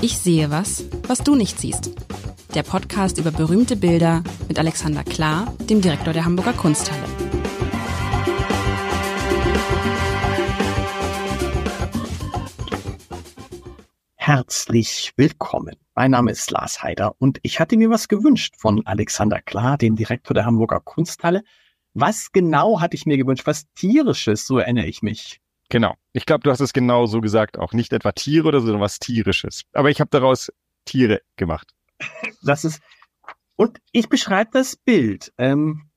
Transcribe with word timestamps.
Ich 0.00 0.16
sehe 0.16 0.48
was, 0.52 0.84
was 1.08 1.24
du 1.24 1.34
nicht 1.34 1.58
siehst. 1.58 1.90
Der 2.54 2.62
Podcast 2.62 3.18
über 3.18 3.32
berühmte 3.32 3.74
Bilder 3.74 4.22
mit 4.46 4.56
Alexander 4.56 5.02
Klar, 5.02 5.52
dem 5.68 5.80
Direktor 5.80 6.12
der 6.12 6.24
Hamburger 6.24 6.52
Kunsthalle. 6.52 7.02
Herzlich 14.14 15.14
willkommen. 15.16 15.74
Mein 15.96 16.12
Name 16.12 16.30
ist 16.30 16.48
Lars 16.52 16.80
Heider 16.80 17.16
und 17.18 17.40
ich 17.42 17.58
hatte 17.58 17.76
mir 17.76 17.90
was 17.90 18.06
gewünscht 18.06 18.54
von 18.56 18.86
Alexander 18.86 19.40
Klar, 19.40 19.78
dem 19.78 19.96
Direktor 19.96 20.32
der 20.32 20.44
Hamburger 20.44 20.78
Kunsthalle. 20.78 21.42
Was 21.94 22.30
genau 22.30 22.80
hatte 22.80 22.94
ich 22.94 23.04
mir 23.04 23.16
gewünscht? 23.16 23.48
Was 23.48 23.66
tierisches, 23.74 24.46
so 24.46 24.58
erinnere 24.58 24.86
ich 24.86 25.02
mich. 25.02 25.40
Genau. 25.68 25.94
Ich 26.12 26.26
glaube, 26.26 26.42
du 26.42 26.50
hast 26.50 26.60
es 26.60 26.72
genau 26.72 27.06
so 27.06 27.20
gesagt 27.20 27.58
auch. 27.58 27.72
Nicht 27.72 27.92
etwa 27.92 28.12
Tiere 28.12 28.48
oder 28.48 28.60
so, 28.60 28.66
sondern 28.66 28.82
was 28.82 28.98
tierisches. 28.98 29.64
Aber 29.72 29.90
ich 29.90 30.00
habe 30.00 30.10
daraus 30.10 30.50
Tiere 30.84 31.20
gemacht. 31.36 31.74
Das 32.42 32.64
ist 32.64 32.80
und 33.58 33.78
ich 33.90 34.08
beschreibe 34.08 34.50
das 34.52 34.76
Bild. 34.76 35.32
Ähm, 35.36 35.90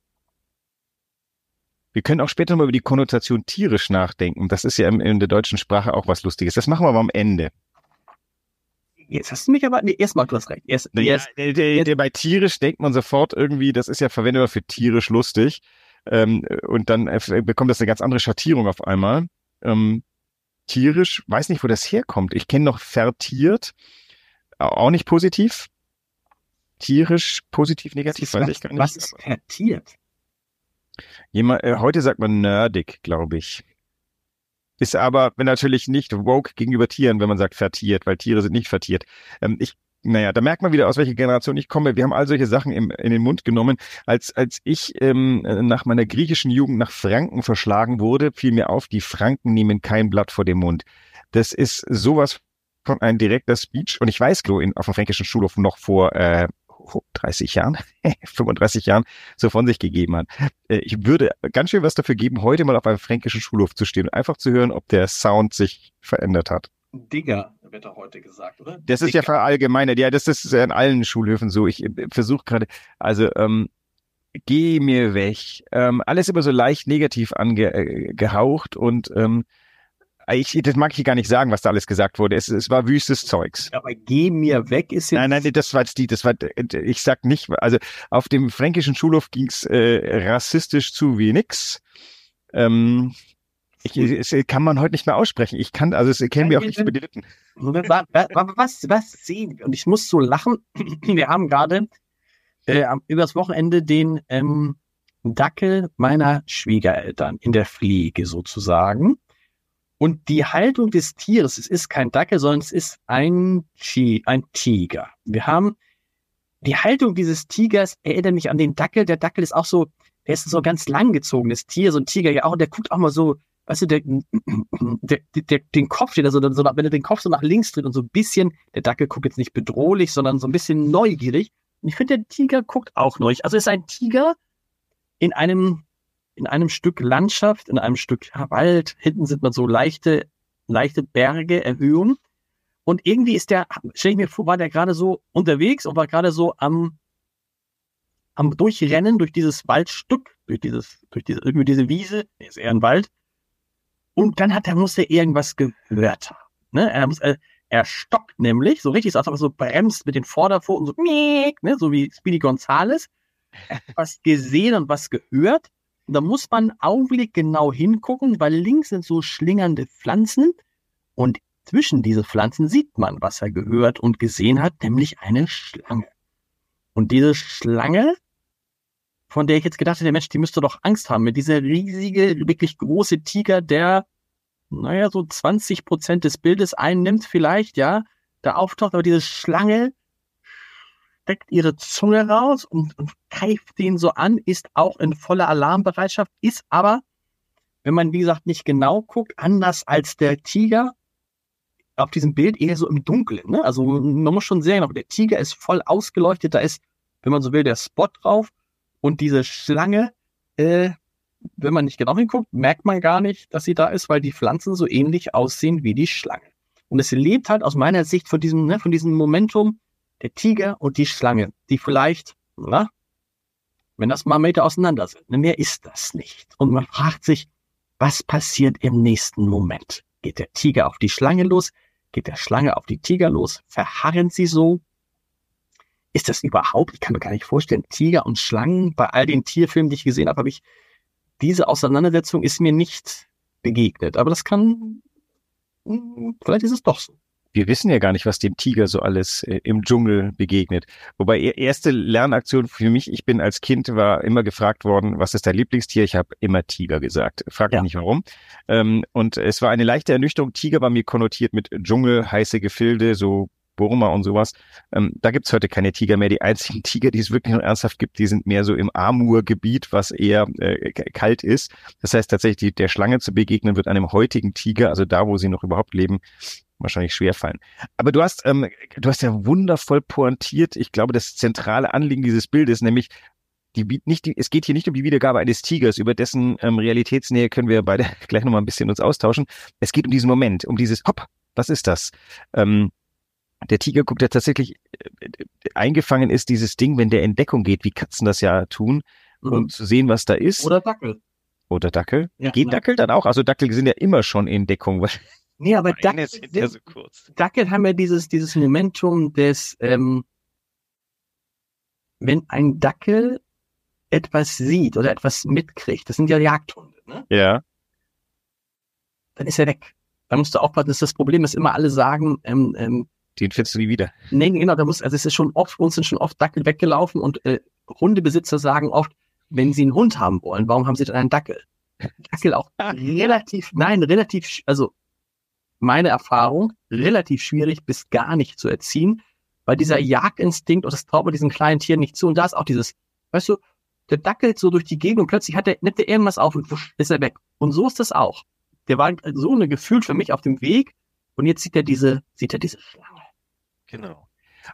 wir 1.94 2.02
können 2.02 2.20
auch 2.20 2.28
später 2.30 2.56
mal 2.56 2.64
über 2.64 2.72
die 2.72 2.80
Konnotation 2.80 3.46
tierisch 3.46 3.92
nachdenken. 3.92 4.48
Das 4.48 4.64
ist 4.64 4.78
ja 4.78 4.90
in 4.90 5.20
der 5.20 5.28
deutschen 5.28 5.60
Sprache 5.60 5.94
auch 5.94 6.08
was 6.08 6.24
Lustiges. 6.24 6.56
Das 6.56 6.66
machen 6.66 6.86
wir 6.86 6.90
aber 6.90 7.00
am 7.00 7.12
Ende. 7.14 7.52
Jetzt 9.08 9.32
hast 9.32 9.48
du 9.48 9.52
mich 9.52 9.64
aber, 9.64 9.82
nee, 9.84 9.96
erstmal, 10.00 10.26
du 10.26 10.36
hast 10.38 10.50
recht. 10.50 10.64
Erst, 10.66 10.90
ja, 10.94 11.04
erst, 11.04 11.30
der, 11.38 11.54
der, 11.54 11.84
der, 11.84 11.96
bei 11.96 12.10
tierisch 12.10 12.58
denkt 12.58 12.80
man 12.80 12.94
sofort 12.94 13.34
irgendwie, 13.34 13.74
das 13.74 13.90
ist 13.90 14.02
ja 14.02 14.10
verwendbar 14.10 14.48
für 14.48 14.64
tierisch 14.64 15.10
lustig. 15.10 15.62
Ähm, 16.08 16.44
und 16.68 16.90
dann 16.90 17.08
äh, 17.08 17.20
bekommt 17.44 17.70
das 17.70 17.80
eine 17.80 17.88
ganz 17.88 18.02
andere 18.02 18.20
Schattierung 18.20 18.68
auf 18.68 18.84
einmal. 18.86 19.28
Ähm, 19.62 20.04
tierisch, 20.68 21.24
weiß 21.28 21.50
nicht, 21.50 21.64
wo 21.64 21.68
das 21.68 21.92
herkommt. 21.92 22.34
Ich 22.34 22.48
kenne 22.48 22.66
noch 22.66 22.80
vertiert, 22.80 23.72
auch 24.58 24.90
nicht 24.90 25.06
positiv. 25.06 25.68
Tierisch, 26.80 27.42
positiv, 27.52 27.96
negativ, 27.96 28.34
weiß 28.34 28.48
ich 28.48 28.62
gar 28.62 28.70
nicht. 28.70 28.80
Was 28.80 28.96
ist 28.96 29.16
vertiert? 29.20 29.96
Jemand, 31.32 31.64
äh, 31.64 31.76
heute 31.78 32.02
sagt 32.02 32.20
man 32.20 32.42
nerdig, 32.42 33.00
glaube 33.04 33.38
ich. 33.38 33.64
Ist 34.80 34.96
aber 34.96 35.32
natürlich 35.38 35.88
nicht 35.88 36.12
woke 36.12 36.54
gegenüber 36.56 36.88
Tieren, 36.88 37.20
wenn 37.20 37.30
man 37.30 37.38
sagt 37.38 37.54
vertiert, 37.54 38.08
weil 38.08 38.18
Tiere 38.18 38.42
sind 38.42 38.54
nicht 38.54 38.68
vertiert. 38.68 39.04
Ähm, 39.40 39.58
ich 39.60 39.76
naja, 40.04 40.34
da 40.34 40.42
merkt 40.42 40.62
man 40.62 40.72
wieder, 40.72 40.88
aus 40.88 40.98
welcher 40.98 41.14
Generation 41.14 41.58
ich 41.58 41.68
komme. 41.68 41.96
Wir 41.96 42.04
haben 42.04 42.14
all 42.14 42.28
solche 42.28 42.48
Sachen 42.48 42.72
im, 42.72 42.92
in 42.92 43.12
den 43.12 43.22
Mund 43.22 43.46
genommen. 43.46 43.78
Als, 44.06 44.36
als 44.36 44.60
ich 44.64 44.94
ähm, 45.02 45.42
nach 45.44 45.86
meiner 45.86 46.06
griechischen 46.06 46.52
Jugend 46.52 46.78
nach 46.78 46.92
Franken 46.92 47.44
verschlagen 47.44 48.00
wurde, 48.00 48.32
fiel 48.34 48.52
mir 48.52 48.70
auf, 48.70 48.88
die 48.88 49.02
Franken 49.02 49.54
nehmen 49.54 49.82
kein 49.82 50.10
Blatt 50.10 50.32
vor 50.32 50.46
den 50.46 50.58
Mund. 50.58 50.84
Das 51.32 51.52
ist 51.54 51.86
sowas 51.88 52.40
von 52.84 53.00
ein 53.02 53.18
direkter 53.18 53.56
Speech. 53.56 54.00
Und 54.02 54.08
ich 54.08 54.20
weiß, 54.20 54.44
Klo, 54.44 54.60
in, 54.60 54.76
auf 54.76 54.86
dem 54.86 54.94
fränkischen 54.94 55.26
Schulhof 55.26 55.58
noch 55.58 55.78
vor 55.78 56.16
äh, 56.16 56.48
30 57.14 57.56
Jahren, 57.56 57.78
35 58.26 58.86
Jahren 58.88 59.04
so 59.38 59.50
von 59.50 59.68
sich 59.68 59.80
gegeben 59.80 60.16
hat. 60.16 60.28
Äh, 60.68 60.80
ich 60.80 61.06
würde 61.06 61.32
ganz 61.54 61.70
schön 61.70 61.84
was 61.84 61.94
dafür 61.94 62.16
geben, 62.16 62.42
heute 62.42 62.66
mal 62.66 62.76
auf 62.76 62.86
einem 62.86 62.98
fränkischen 62.98 63.42
Schulhof 63.42 63.76
zu 63.76 63.86
stehen 63.86 64.08
und 64.08 64.14
einfach 64.14 64.38
zu 64.38 64.52
hören, 64.52 64.72
ob 64.72 64.88
der 64.88 65.08
Sound 65.08 65.54
sich 65.54 65.94
verändert 66.02 66.50
hat. 66.50 66.70
Digger 66.94 67.54
wird 67.72 67.86
da 67.86 67.96
heute 67.96 68.22
gesagt, 68.22 68.62
oder? 68.62 68.80
Das 68.86 69.02
ist 69.02 69.14
ja 69.14 69.22
verallgemeinert. 69.22 70.00
Ja, 70.00 70.10
das 70.10 70.28
ist 70.28 70.52
ja 70.52 70.64
in 70.64 70.72
allen 70.72 71.04
Schulhöfen 71.04 71.50
so. 71.50 71.68
Ich 71.68 71.84
äh, 71.84 71.90
versuche 72.12 72.44
gerade, 72.46 72.68
also 73.00 73.30
ähm, 73.36 73.70
geh 74.46 74.80
mir 74.80 75.14
weg. 75.14 75.38
Ähm, 75.72 76.02
alles 76.06 76.30
immer 76.30 76.42
so 76.42 76.52
leicht 76.52 76.88
negativ 76.88 77.34
angehaucht 77.34 78.76
äh, 78.76 78.80
und 78.80 79.12
ähm, 79.16 79.46
ich, 80.34 80.58
das 80.64 80.76
mag 80.76 80.98
ich 80.98 81.04
gar 81.04 81.16
nicht 81.16 81.28
sagen, 81.28 81.52
was 81.52 81.62
da 81.62 81.70
alles 81.70 81.88
gesagt 81.88 82.20
wurde. 82.20 82.36
Es, 82.36 82.48
es 82.48 82.70
war 82.70 82.88
wüstes 82.88 83.26
Zeugs. 83.26 83.72
Aber 83.74 83.94
geh 83.94 84.30
mir 84.30 84.70
weg 84.70 84.92
ist 84.92 85.12
jetzt. 85.12 85.20
Nein, 85.20 85.30
nein, 85.30 85.52
das 85.52 85.74
war 85.74 85.84
die, 85.84 86.08
das 86.08 86.24
war, 86.24 86.34
ich 86.74 87.02
sag 87.02 87.26
nicht, 87.26 87.50
also 87.62 87.78
auf 88.10 88.30
dem 88.30 88.50
fränkischen 88.50 88.96
Schulhof 88.96 89.32
ging's 89.32 89.66
äh, 89.66 90.28
rassistisch 90.28 90.94
zu 90.94 91.18
wie 91.18 91.34
nix. 91.34 91.82
Ähm, 92.54 93.14
ich, 93.84 93.98
es 93.98 94.36
kann 94.48 94.64
man 94.64 94.80
heute 94.80 94.94
nicht 94.94 95.06
mehr 95.06 95.16
aussprechen. 95.16 95.60
Ich 95.60 95.72
kann, 95.72 95.94
also 95.94 96.12
es 96.12 96.30
kennen 96.30 96.50
wir 96.50 96.60
auch 96.60 96.66
nicht 96.66 96.80
über 96.80 96.92
die 96.92 97.00
Lippen. 97.00 97.26
Was, 97.56 98.86
was 98.90 99.12
sehen 99.12 99.58
wir? 99.58 99.66
Und 99.66 99.74
ich 99.74 99.86
muss 99.88 100.08
so 100.08 100.20
lachen. 100.20 100.58
Wir 101.04 101.28
haben 101.28 101.48
gerade 101.48 101.88
äh, 102.66 102.86
übers 103.08 103.36
Wochenende 103.36 103.84
den 103.84 104.22
ähm, 104.30 104.78
Dackel 105.24 105.90
meiner 105.98 106.44
Schwiegereltern 106.46 107.38
in 107.42 107.52
der 107.52 107.66
Pflege 107.66 108.26
sozusagen. 108.26 109.18
Und 109.98 110.28
die 110.30 110.46
Haltung 110.46 110.90
des 110.90 111.14
Tieres, 111.14 111.58
es 111.60 111.68
ist 111.68 111.90
kein 111.90 112.10
Dackel, 112.10 112.40
sondern 112.40 112.62
es 112.62 112.72
ist 112.72 113.00
ein, 113.06 113.66
Chi, 113.76 114.24
ein 114.26 114.44
Tiger. 114.54 115.10
Wir 115.26 115.46
haben 115.46 115.76
die 116.62 116.76
Haltung 116.76 117.16
dieses 117.16 117.48
Tigers 117.48 117.96
erinnert 118.04 118.34
mich 118.34 118.50
an 118.50 118.58
den 118.58 118.76
Dackel. 118.76 119.06
Der 119.06 119.18
Dackel 119.18 119.44
ist 119.44 119.54
auch 119.54 119.66
so, 119.66 119.88
der 120.28 120.36
ist 120.36 120.50
so 120.50 120.58
ein 120.58 120.64
ganz 120.64 120.88
langgezogenes 120.88 121.66
Tier, 121.66 121.92
so 121.92 121.98
ein 122.00 122.06
Tiger 122.06 122.32
ja 122.32 122.44
auch, 122.44 122.54
und 122.54 122.60
der 122.60 122.68
guckt 122.68 122.92
auch 122.92 122.98
mal 122.98 123.12
so 123.12 123.36
weißt 123.72 123.84
du, 123.84 123.86
der, 123.86 124.02
der, 124.04 125.20
der, 125.34 125.60
den 125.74 125.88
Kopf 125.88 126.12
steht, 126.12 126.26
also 126.26 126.42
so, 126.52 126.64
wenn 126.66 126.86
er 126.86 126.90
den 126.90 127.04
Kopf 127.04 127.22
so 127.22 127.30
nach 127.30 127.42
links 127.42 127.72
dreht 127.72 127.86
und 127.86 127.94
so 127.94 128.02
ein 128.02 128.10
bisschen, 128.10 128.54
der 128.76 128.82
Dackel 128.82 129.08
guckt 129.08 129.26
jetzt 129.26 129.38
nicht 129.38 129.54
bedrohlich, 129.54 130.12
sondern 130.12 130.40
so 130.40 130.48
ein 130.48 130.52
bisschen 130.52 130.92
neugierig. 130.92 131.52
Und 131.82 131.88
ich 131.88 131.96
finde, 131.96 132.18
der 132.18 132.28
Tiger 132.28 132.64
guckt 132.64 132.92
auch 132.96 133.20
neugierig. 133.20 133.46
Also 133.46 133.56
ist 133.56 133.70
ein 133.70 133.88
Tiger 133.88 134.36
in 135.20 135.32
einem, 135.32 135.86
in 136.36 136.48
einem 136.48 136.68
Stück 136.68 137.00
Landschaft, 137.00 137.70
in 137.70 137.80
einem 137.80 137.96
Stück 137.96 138.30
Wald. 138.34 138.98
Hinten 139.00 139.26
sind 139.26 139.42
man 139.42 139.54
so 139.54 139.66
leichte, 139.66 140.28
leichte 140.68 141.02
Berge, 141.02 141.64
Erhöhungen. 141.64 142.18
Und 142.84 143.02
irgendwie 143.06 143.36
ist 143.36 143.52
der, 143.52 143.68
stell 143.94 144.12
ich 144.12 144.18
mir 144.18 144.28
vor, 144.28 144.48
war 144.48 144.58
der 144.58 144.70
gerade 144.70 144.94
so 144.94 145.22
unterwegs 145.32 145.86
und 145.86 145.96
war 145.96 146.08
gerade 146.08 146.34
so 146.34 146.56
am, 146.58 146.98
am 148.36 148.58
Durchrennen 148.58 149.18
durch 149.18 149.32
dieses 149.32 149.66
Waldstück, 149.66 150.36
durch 150.48 150.60
dieses, 150.60 151.00
durch 151.10 151.24
diese, 151.24 151.40
irgendwie 151.40 151.66
diese 151.66 151.88
Wiese, 151.88 152.26
ist 152.40 152.58
eher 152.58 152.72
ein 152.72 152.82
Wald, 152.82 153.08
und 154.14 154.40
dann 154.40 154.54
hat 154.54 154.68
er, 154.68 154.76
muss 154.76 154.98
er 154.98 155.10
irgendwas 155.10 155.56
gehört 155.56 156.30
haben. 156.30 156.40
Ne? 156.72 156.92
Er, 156.92 157.08
muss, 157.08 157.20
er, 157.20 157.38
er 157.70 157.86
stockt 157.86 158.40
nämlich, 158.40 158.82
so 158.82 158.92
richtig, 158.92 159.14
so, 159.14 159.20
als 159.20 159.28
ob 159.28 159.34
er 159.34 159.38
so 159.38 159.50
bremst 159.50 160.06
mit 160.06 160.16
den 160.16 160.24
Vorderpfoten, 160.24 160.88
so, 160.88 160.94
ne? 160.98 161.76
so 161.80 161.92
wie 161.92 162.12
Speedy 162.12 162.40
Gonzales. 162.40 163.08
Er 163.68 163.78
hat 163.78 163.84
was 163.96 164.22
gesehen 164.24 164.76
und 164.76 164.90
was 164.90 165.10
gehört. 165.10 165.68
Und 166.08 166.14
da 166.14 166.22
muss 166.22 166.50
man 166.50 166.74
Augenblick 166.80 167.34
genau 167.34 167.72
hingucken, 167.72 168.40
weil 168.40 168.54
links 168.54 168.90
sind 168.90 169.06
so 169.06 169.22
schlingernde 169.22 169.88
Pflanzen 169.88 170.54
und 171.16 171.40
zwischen 171.64 172.02
diese 172.02 172.24
Pflanzen 172.24 172.68
sieht 172.68 172.98
man, 172.98 173.22
was 173.22 173.42
er 173.42 173.52
gehört 173.52 174.00
und 174.00 174.20
gesehen 174.20 174.62
hat, 174.62 174.82
nämlich 174.82 175.20
eine 175.20 175.48
Schlange. 175.48 176.08
Und 176.94 177.12
diese 177.12 177.36
Schlange 177.36 178.16
von 179.32 179.48
der 179.48 179.56
ich 179.56 179.64
jetzt 179.64 179.78
gedacht 179.78 180.02
hätte, 180.02 180.12
Mensch, 180.12 180.28
die 180.28 180.40
müsste 180.40 180.60
doch 180.60 180.80
Angst 180.82 181.10
haben. 181.10 181.24
Mit 181.24 181.38
dieser 181.38 181.62
riesige, 181.62 182.36
wirklich 182.50 182.78
große 182.78 183.22
Tiger, 183.22 183.62
der, 183.62 184.06
naja, 184.70 185.10
so 185.10 185.24
20 185.24 185.86
Prozent 185.86 186.26
des 186.26 186.38
Bildes 186.38 186.74
einnimmt 186.74 187.24
vielleicht, 187.24 187.78
ja, 187.78 188.04
da 188.42 188.56
auftaucht, 188.56 188.94
aber 188.94 189.04
diese 189.04 189.22
Schlange 189.22 189.94
steckt 191.24 191.50
ihre 191.50 191.78
Zunge 191.78 192.28
raus 192.28 192.66
und, 192.66 192.98
und 193.00 193.14
keift 193.30 193.80
den 193.80 193.98
so 193.98 194.10
an, 194.10 194.38
ist 194.38 194.68
auch 194.74 195.00
in 195.00 195.16
voller 195.16 195.48
Alarmbereitschaft, 195.48 196.30
ist 196.42 196.66
aber, 196.70 197.00
wenn 197.84 197.94
man, 197.94 198.12
wie 198.12 198.20
gesagt, 198.20 198.46
nicht 198.46 198.66
genau 198.66 199.02
guckt, 199.02 199.32
anders 199.38 199.88
als 199.88 200.18
der 200.18 200.40
Tiger, 200.44 200.92
auf 201.96 202.12
diesem 202.12 202.34
Bild 202.34 202.60
eher 202.60 202.76
so 202.76 202.90
im 202.90 203.06
Dunkeln. 203.06 203.50
Ne? 203.50 203.64
Also 203.64 203.86
man 203.86 204.34
muss 204.34 204.44
schon 204.44 204.62
sehen, 204.62 204.86
der 204.94 205.08
Tiger 205.08 205.40
ist 205.40 205.54
voll 205.54 205.82
ausgeleuchtet, 205.86 206.54
da 206.54 206.60
ist, 206.60 206.82
wenn 207.22 207.32
man 207.32 207.42
so 207.42 207.54
will, 207.54 207.64
der 207.64 207.78
Spot 207.78 208.10
drauf. 208.22 208.52
Und 209.02 209.20
diese 209.20 209.44
Schlange, 209.44 210.14
äh, 210.58 210.92
wenn 211.58 211.74
man 211.74 211.86
nicht 211.86 211.98
genau 211.98 212.16
hinguckt, 212.16 212.54
merkt 212.54 212.86
man 212.86 213.02
gar 213.02 213.20
nicht, 213.20 213.54
dass 213.54 213.64
sie 213.64 213.74
da 213.74 213.88
ist, 213.88 214.10
weil 214.10 214.22
die 214.22 214.32
Pflanzen 214.32 214.76
so 214.76 214.88
ähnlich 214.88 215.34
aussehen 215.34 215.84
wie 215.84 215.96
die 215.96 216.08
Schlange. 216.08 216.46
Und 216.88 217.00
es 217.00 217.12
lebt 217.12 217.50
halt 217.50 217.64
aus 217.64 217.76
meiner 217.76 218.06
Sicht 218.06 218.28
von 218.28 218.40
diesem, 218.40 218.66
ne, 218.66 218.80
von 218.80 218.92
diesem 218.92 219.14
Momentum 219.14 219.80
der 220.22 220.34
Tiger 220.34 220.76
und 220.80 220.98
die 220.98 221.06
Schlange, 221.06 221.52
die 221.70 221.78
vielleicht, 221.78 222.36
na, 222.58 222.90
wenn 223.98 224.10
das 224.10 224.26
mal 224.26 224.40
Meter 224.40 224.64
auseinander 224.64 225.08
sind, 225.08 225.30
ne, 225.30 225.38
mehr 225.38 225.58
ist 225.58 225.86
das 225.86 226.14
nicht. 226.14 226.54
Und 226.58 226.72
man 226.72 226.86
fragt 226.86 227.24
sich, 227.24 227.48
was 227.98 228.24
passiert 228.24 228.78
im 228.82 229.02
nächsten 229.02 229.48
Moment? 229.48 230.04
Geht 230.22 230.40
der 230.40 230.52
Tiger 230.54 230.88
auf 230.88 230.98
die 230.98 231.10
Schlange 231.10 231.44
los? 231.44 231.72
Geht 232.12 232.28
der 232.28 232.36
Schlange 232.36 232.78
auf 232.78 232.86
die 232.86 232.98
Tiger 232.98 233.30
los? 233.30 233.62
Verharren 233.68 234.30
sie 234.30 234.46
so? 234.46 234.82
Ist 236.14 236.30
das 236.30 236.44
überhaupt, 236.44 236.94
ich 236.94 237.00
kann 237.00 237.14
mir 237.14 237.20
gar 237.20 237.32
nicht 237.32 237.46
vorstellen, 237.46 237.84
Tiger 237.90 238.26
und 238.26 238.38
Schlangen, 238.38 238.94
bei 238.96 239.06
all 239.06 239.26
den 239.26 239.44
Tierfilmen, 239.44 239.90
die 239.90 239.96
ich 239.96 240.04
gesehen 240.04 240.28
habe, 240.28 240.40
habe 240.40 240.50
ich, 240.50 240.62
diese 241.42 241.68
Auseinandersetzung 241.68 242.44
ist 242.44 242.60
mir 242.60 242.72
nicht 242.72 243.28
begegnet. 243.64 244.18
Aber 244.18 244.30
das 244.30 244.44
kann, 244.44 245.02
hm, 245.86 246.36
vielleicht 246.44 246.64
ist 246.64 246.72
es 246.72 246.84
doch 246.84 247.00
so. 247.00 247.14
Wir 247.54 247.68
wissen 247.68 247.92
ja 247.92 248.00
gar 248.00 248.14
nicht, 248.14 248.26
was 248.26 248.40
dem 248.40 248.56
Tiger 248.56 248.88
so 248.88 249.00
alles 249.00 249.44
äh, 249.44 249.60
im 249.64 249.84
Dschungel 249.84 250.32
begegnet. 250.32 250.86
Wobei 251.18 251.40
erste 251.40 251.92
Lernaktion 251.92 252.68
für 252.68 252.90
mich, 252.90 253.12
ich 253.12 253.26
bin 253.26 253.42
als 253.42 253.60
Kind, 253.60 253.90
war 253.90 254.24
immer 254.24 254.42
gefragt 254.44 254.86
worden, 254.86 255.20
was 255.20 255.34
ist 255.34 255.46
dein 255.46 255.56
Lieblingstier? 255.56 256.06
Ich 256.06 256.16
habe 256.16 256.30
immer 256.40 256.64
Tiger 256.64 257.02
gesagt. 257.02 257.44
Frag 257.50 257.72
mich 257.72 257.78
ja. 257.78 257.84
nicht 257.84 257.96
warum. 257.96 258.24
Ähm, 258.70 259.04
und 259.12 259.36
es 259.36 259.62
war 259.62 259.70
eine 259.70 259.84
leichte 259.84 260.14
Ernüchterung. 260.14 260.54
Tiger 260.54 260.80
war 260.80 260.90
mir 260.90 261.04
konnotiert 261.04 261.52
mit 261.52 261.70
Dschungel, 261.84 262.32
heiße 262.32 262.62
Gefilde, 262.62 263.16
so 263.16 263.50
Burma 263.82 264.10
und 264.10 264.24
sowas. 264.24 264.54
Ähm, 264.94 265.14
da 265.22 265.32
gibt's 265.32 265.52
heute 265.52 265.68
keine 265.68 265.92
Tiger 265.92 266.18
mehr. 266.18 266.30
Die 266.30 266.42
einzigen 266.42 266.84
Tiger, 266.84 267.10
die 267.10 267.20
es 267.20 267.32
wirklich 267.32 267.56
noch 267.56 267.64
ernsthaft 267.64 267.98
gibt, 267.98 268.20
die 268.20 268.28
sind 268.28 268.46
mehr 268.46 268.64
so 268.64 268.76
im 268.76 268.92
Amur-Gebiet, 268.94 269.92
was 269.92 270.12
eher 270.12 270.46
äh, 270.60 270.92
kalt 270.92 271.44
ist. 271.44 271.74
Das 272.00 272.14
heißt 272.14 272.30
tatsächlich, 272.30 272.76
der 272.76 272.90
Schlange 272.90 273.20
zu 273.20 273.34
begegnen 273.34 273.76
wird 273.76 273.88
einem 273.88 274.12
heutigen 274.12 274.54
Tiger, 274.54 274.90
also 274.90 275.04
da, 275.04 275.26
wo 275.26 275.38
sie 275.38 275.50
noch 275.50 275.64
überhaupt 275.64 275.96
leben, 275.96 276.20
wahrscheinlich 276.78 277.16
schwerfallen. 277.16 277.58
Aber 277.98 278.12
du 278.12 278.22
hast, 278.22 278.44
ähm, 278.46 278.70
du 278.98 279.10
hast 279.10 279.24
ja 279.24 279.46
wundervoll 279.46 280.02
pointiert. 280.02 280.76
Ich 280.76 280.92
glaube, 280.92 281.12
das 281.12 281.36
zentrale 281.36 281.94
Anliegen 281.94 282.22
dieses 282.22 282.48
Bildes, 282.48 282.82
nämlich 282.82 283.10
die, 283.76 284.02
nicht 284.06 284.26
die, 284.26 284.38
es 284.38 284.52
geht 284.52 284.66
hier 284.66 284.76
nicht 284.76 284.88
um 284.88 284.94
die 284.94 285.04
Wiedergabe 285.04 285.40
eines 285.40 285.64
Tigers, 285.64 285.98
über 285.98 286.14
dessen 286.14 286.58
ähm, 286.60 286.78
Realitätsnähe 286.78 287.50
können 287.50 287.68
wir 287.68 287.82
beide 287.82 288.06
gleich 288.28 288.44
nochmal 288.44 288.62
ein 288.62 288.66
bisschen 288.66 288.90
uns 288.90 289.00
austauschen. 289.00 289.46
Es 289.80 289.92
geht 289.92 290.06
um 290.06 290.12
diesen 290.12 290.28
Moment, 290.28 290.66
um 290.66 290.76
dieses 290.76 291.02
Hopp, 291.08 291.26
was 291.56 291.70
ist 291.70 291.88
das? 291.88 292.12
Ähm, 292.54 292.92
der 293.70 293.80
Tiger 293.80 294.04
guckt 294.04 294.22
ja 294.22 294.28
tatsächlich 294.28 294.76
äh, 295.00 295.30
eingefangen 295.76 296.30
ist 296.30 296.50
dieses 296.50 296.76
Ding, 296.76 296.98
wenn 296.98 297.10
der 297.10 297.24
in 297.24 297.36
Deckung 297.36 297.64
geht, 297.64 297.84
wie 297.84 297.92
Katzen 297.92 298.26
das 298.26 298.42
ja 298.42 298.66
tun, 298.66 299.02
mhm. 299.42 299.54
um 299.54 299.70
zu 299.70 299.86
sehen, 299.86 300.08
was 300.10 300.26
da 300.26 300.34
ist. 300.34 300.66
Oder 300.66 300.82
Dackel. 300.82 301.22
Oder 301.70 301.90
Dackel. 301.90 302.30
Ja, 302.38 302.52
Geht 302.52 302.74
Dackel 302.74 302.96
dann 302.96 303.12
auch? 303.12 303.26
Also 303.26 303.44
Dackel 303.44 303.72
sind 303.72 303.86
ja 303.86 303.94
immer 303.94 304.24
schon 304.24 304.48
in 304.48 304.68
Deckung. 304.68 305.06
Nee, 305.58 305.76
aber 305.76 305.94
Dackel, 306.02 306.28
ja 306.52 306.68
so 306.68 306.80
Dackel 307.36 307.70
haben 307.70 307.86
ja 307.86 307.94
dieses, 307.94 308.28
dieses 308.28 308.56
Momentum 308.56 309.34
des, 309.34 309.78
ähm, 309.80 310.26
wenn 312.20 312.44
ein 312.50 312.80
Dackel 312.80 313.42
etwas 314.10 314.58
sieht 314.58 314.98
oder 314.98 315.12
etwas 315.12 315.46
mitkriegt, 315.46 316.10
das 316.10 316.18
sind 316.18 316.30
ja 316.30 316.38
Jagdhunde, 316.38 316.98
ne? 317.06 317.26
Ja. 317.30 317.62
Dann 319.36 319.48
ist 319.48 319.58
er 319.58 319.68
weg. 319.68 319.96
Da 320.28 320.38
musst 320.38 320.54
du 320.54 320.60
aufpassen, 320.60 320.90
dass 320.90 321.00
das 321.00 321.14
Problem 321.14 321.44
ist, 321.44 321.56
immer 321.56 321.74
alle 321.74 321.90
sagen, 321.90 322.40
ähm, 322.44 322.76
ähm, 322.78 323.08
den 323.40 323.52
findest 323.52 323.76
du 323.76 323.80
nie 323.80 323.90
wieder. 323.90 324.12
Nee, 324.30 324.50
genau, 324.52 324.76
da 324.76 324.86
muss, 324.86 325.02
also 325.02 325.16
es 325.16 325.26
ist 325.26 325.34
schon 325.34 325.52
oft, 325.54 325.80
uns 325.80 325.96
sind 325.96 326.04
schon 326.04 326.18
oft 326.18 326.42
Dackel 326.42 326.66
weggelaufen 326.66 327.22
und 327.22 327.44
äh, 327.46 327.60
Hundebesitzer 328.00 328.60
sagen 328.60 328.90
oft, 328.90 329.12
wenn 329.50 329.74
sie 329.74 329.84
einen 329.84 329.94
Hund 329.94 330.20
haben 330.20 330.42
wollen, 330.44 330.68
warum 330.68 330.88
haben 330.88 330.96
sie 330.96 331.06
dann 331.06 331.16
einen 331.16 331.30
Dackel? 331.30 331.62
Dackel 332.32 332.54
auch 332.54 332.72
relativ, 332.80 333.72
nein, 333.74 334.04
relativ, 334.04 334.62
also 334.66 334.94
meine 335.80 336.10
Erfahrung, 336.10 336.74
relativ 336.90 337.42
schwierig 337.42 337.86
bis 337.86 338.10
gar 338.10 338.36
nicht 338.36 338.60
zu 338.60 338.70
erziehen, 338.70 339.22
weil 339.66 339.76
dieser 339.76 340.00
Jagdinstinkt, 340.00 340.86
und 340.86 340.94
das 340.94 341.06
traut 341.06 341.26
man 341.26 341.32
diesen 341.32 341.50
kleinen 341.50 341.80
Tieren 341.80 342.00
nicht 342.00 342.16
zu, 342.16 342.28
und 342.28 342.38
da 342.38 342.46
ist 342.46 342.56
auch 342.56 342.66
dieses, 342.66 342.94
weißt 343.32 343.50
du, 343.50 343.58
der 344.10 344.18
dackelt 344.18 344.60
so 344.60 344.70
durch 344.70 344.84
die 344.84 345.00
Gegend 345.00 345.20
und 345.20 345.28
plötzlich 345.28 345.56
hat 345.56 345.68
er, 345.68 345.78
nimmt 345.82 346.00
er 346.00 346.08
irgendwas 346.08 346.38
auf 346.38 346.56
und 346.56 346.70
wusch, 346.70 346.94
ist 346.98 347.12
er 347.12 347.22
weg. 347.22 347.38
Und 347.58 347.72
so 347.72 347.88
ist 347.88 348.00
das 348.00 348.12
auch. 348.12 348.44
Der 348.88 348.98
war 348.98 349.14
so 349.34 349.54
eine 349.54 349.68
Gefühl 349.68 350.02
für 350.02 350.14
mich 350.14 350.34
auf 350.34 350.42
dem 350.42 350.62
Weg 350.62 350.96
und 351.36 351.46
jetzt 351.46 351.62
sieht 351.64 351.76
er 351.76 351.84
diese, 351.84 352.22
sieht 352.36 352.54
er 352.54 352.60
diese 352.60 352.80
Schlange. 352.80 353.21
Genau. 353.92 354.28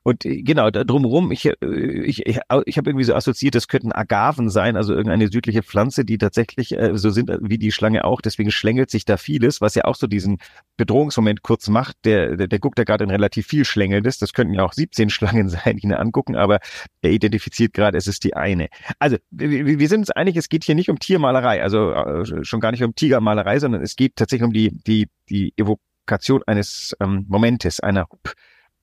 Und 0.04 0.26
äh, 0.26 0.42
genau, 0.42 0.70
da 0.70 0.84
drumherum, 0.84 1.32
ich, 1.32 1.46
äh, 1.46 1.56
ich, 1.62 2.26
ich, 2.26 2.40
ich 2.66 2.78
habe 2.78 2.90
irgendwie 2.90 3.04
so 3.04 3.14
assoziiert, 3.14 3.56
das 3.56 3.68
könnten 3.68 3.92
Agaven 3.92 4.50
sein, 4.50 4.76
also 4.76 4.94
irgendeine 4.94 5.28
südliche 5.30 5.64
Pflanze, 5.64 6.06
die 6.06 6.18
tatsächlich 6.18 6.78
äh, 6.78 6.98
so 6.98 7.10
sind 7.10 7.32
wie 7.42 7.58
die 7.58 7.72
Schlange 7.72 8.06
auch. 8.06 8.22
Deswegen 8.22 8.52
schlängelt 8.52 8.90
sich 8.90 9.06
da 9.06 9.18
vieles, 9.18 9.62
was 9.62 9.76
ja 9.76 9.86
auch 9.86 9.96
so 9.96 10.08
diesen 10.08 10.38
Bedrohungsmoment 10.78 11.42
kurz 11.42 11.70
macht. 11.70 11.98
Der, 12.06 12.36
der, 12.36 12.48
der 12.48 12.60
guckt 12.60 12.80
da 12.80 12.84
gerade 12.84 13.04
in 13.04 13.10
relativ 13.10 13.48
viel 13.48 13.66
Schlängelndes. 13.66 14.18
Das 14.18 14.34
könnten 14.34 14.54
ja 14.54 14.64
auch 14.64 14.74
17 14.74 15.10
Schlangen 15.10 15.50
sein, 15.50 15.78
die 15.78 15.84
ihn 15.84 15.94
angucken, 15.94 16.36
aber 16.36 16.60
er 17.02 17.12
identifiziert 17.12 17.74
gerade, 17.74 17.98
es 17.98 18.08
ist 18.08 18.24
die 18.24 18.36
eine. 18.36 18.68
Also 19.00 19.18
wir, 19.32 19.80
wir 19.80 19.90
sind 19.90 20.00
uns 20.00 20.12
einig, 20.12 20.36
es 20.36 20.50
geht 20.50 20.64
hier 20.64 20.76
nicht 20.76 20.90
um 20.90 21.00
Tiermalerei, 21.00 21.62
also 21.62 21.92
äh, 21.92 22.44
schon 22.44 22.60
gar 22.60 22.72
nicht 22.72 22.84
um 22.84 22.96
Tigermalerei, 22.96 23.60
sondern 23.60 23.82
es 23.82 23.96
geht 23.96 24.16
tatsächlich 24.16 24.46
um 24.46 24.54
die, 24.54 24.72
die, 24.72 25.08
die 25.30 25.54
Evokation 25.58 26.44
eines 26.46 26.96
ähm, 27.00 27.26
Momentes, 27.28 27.80
einer 27.80 28.08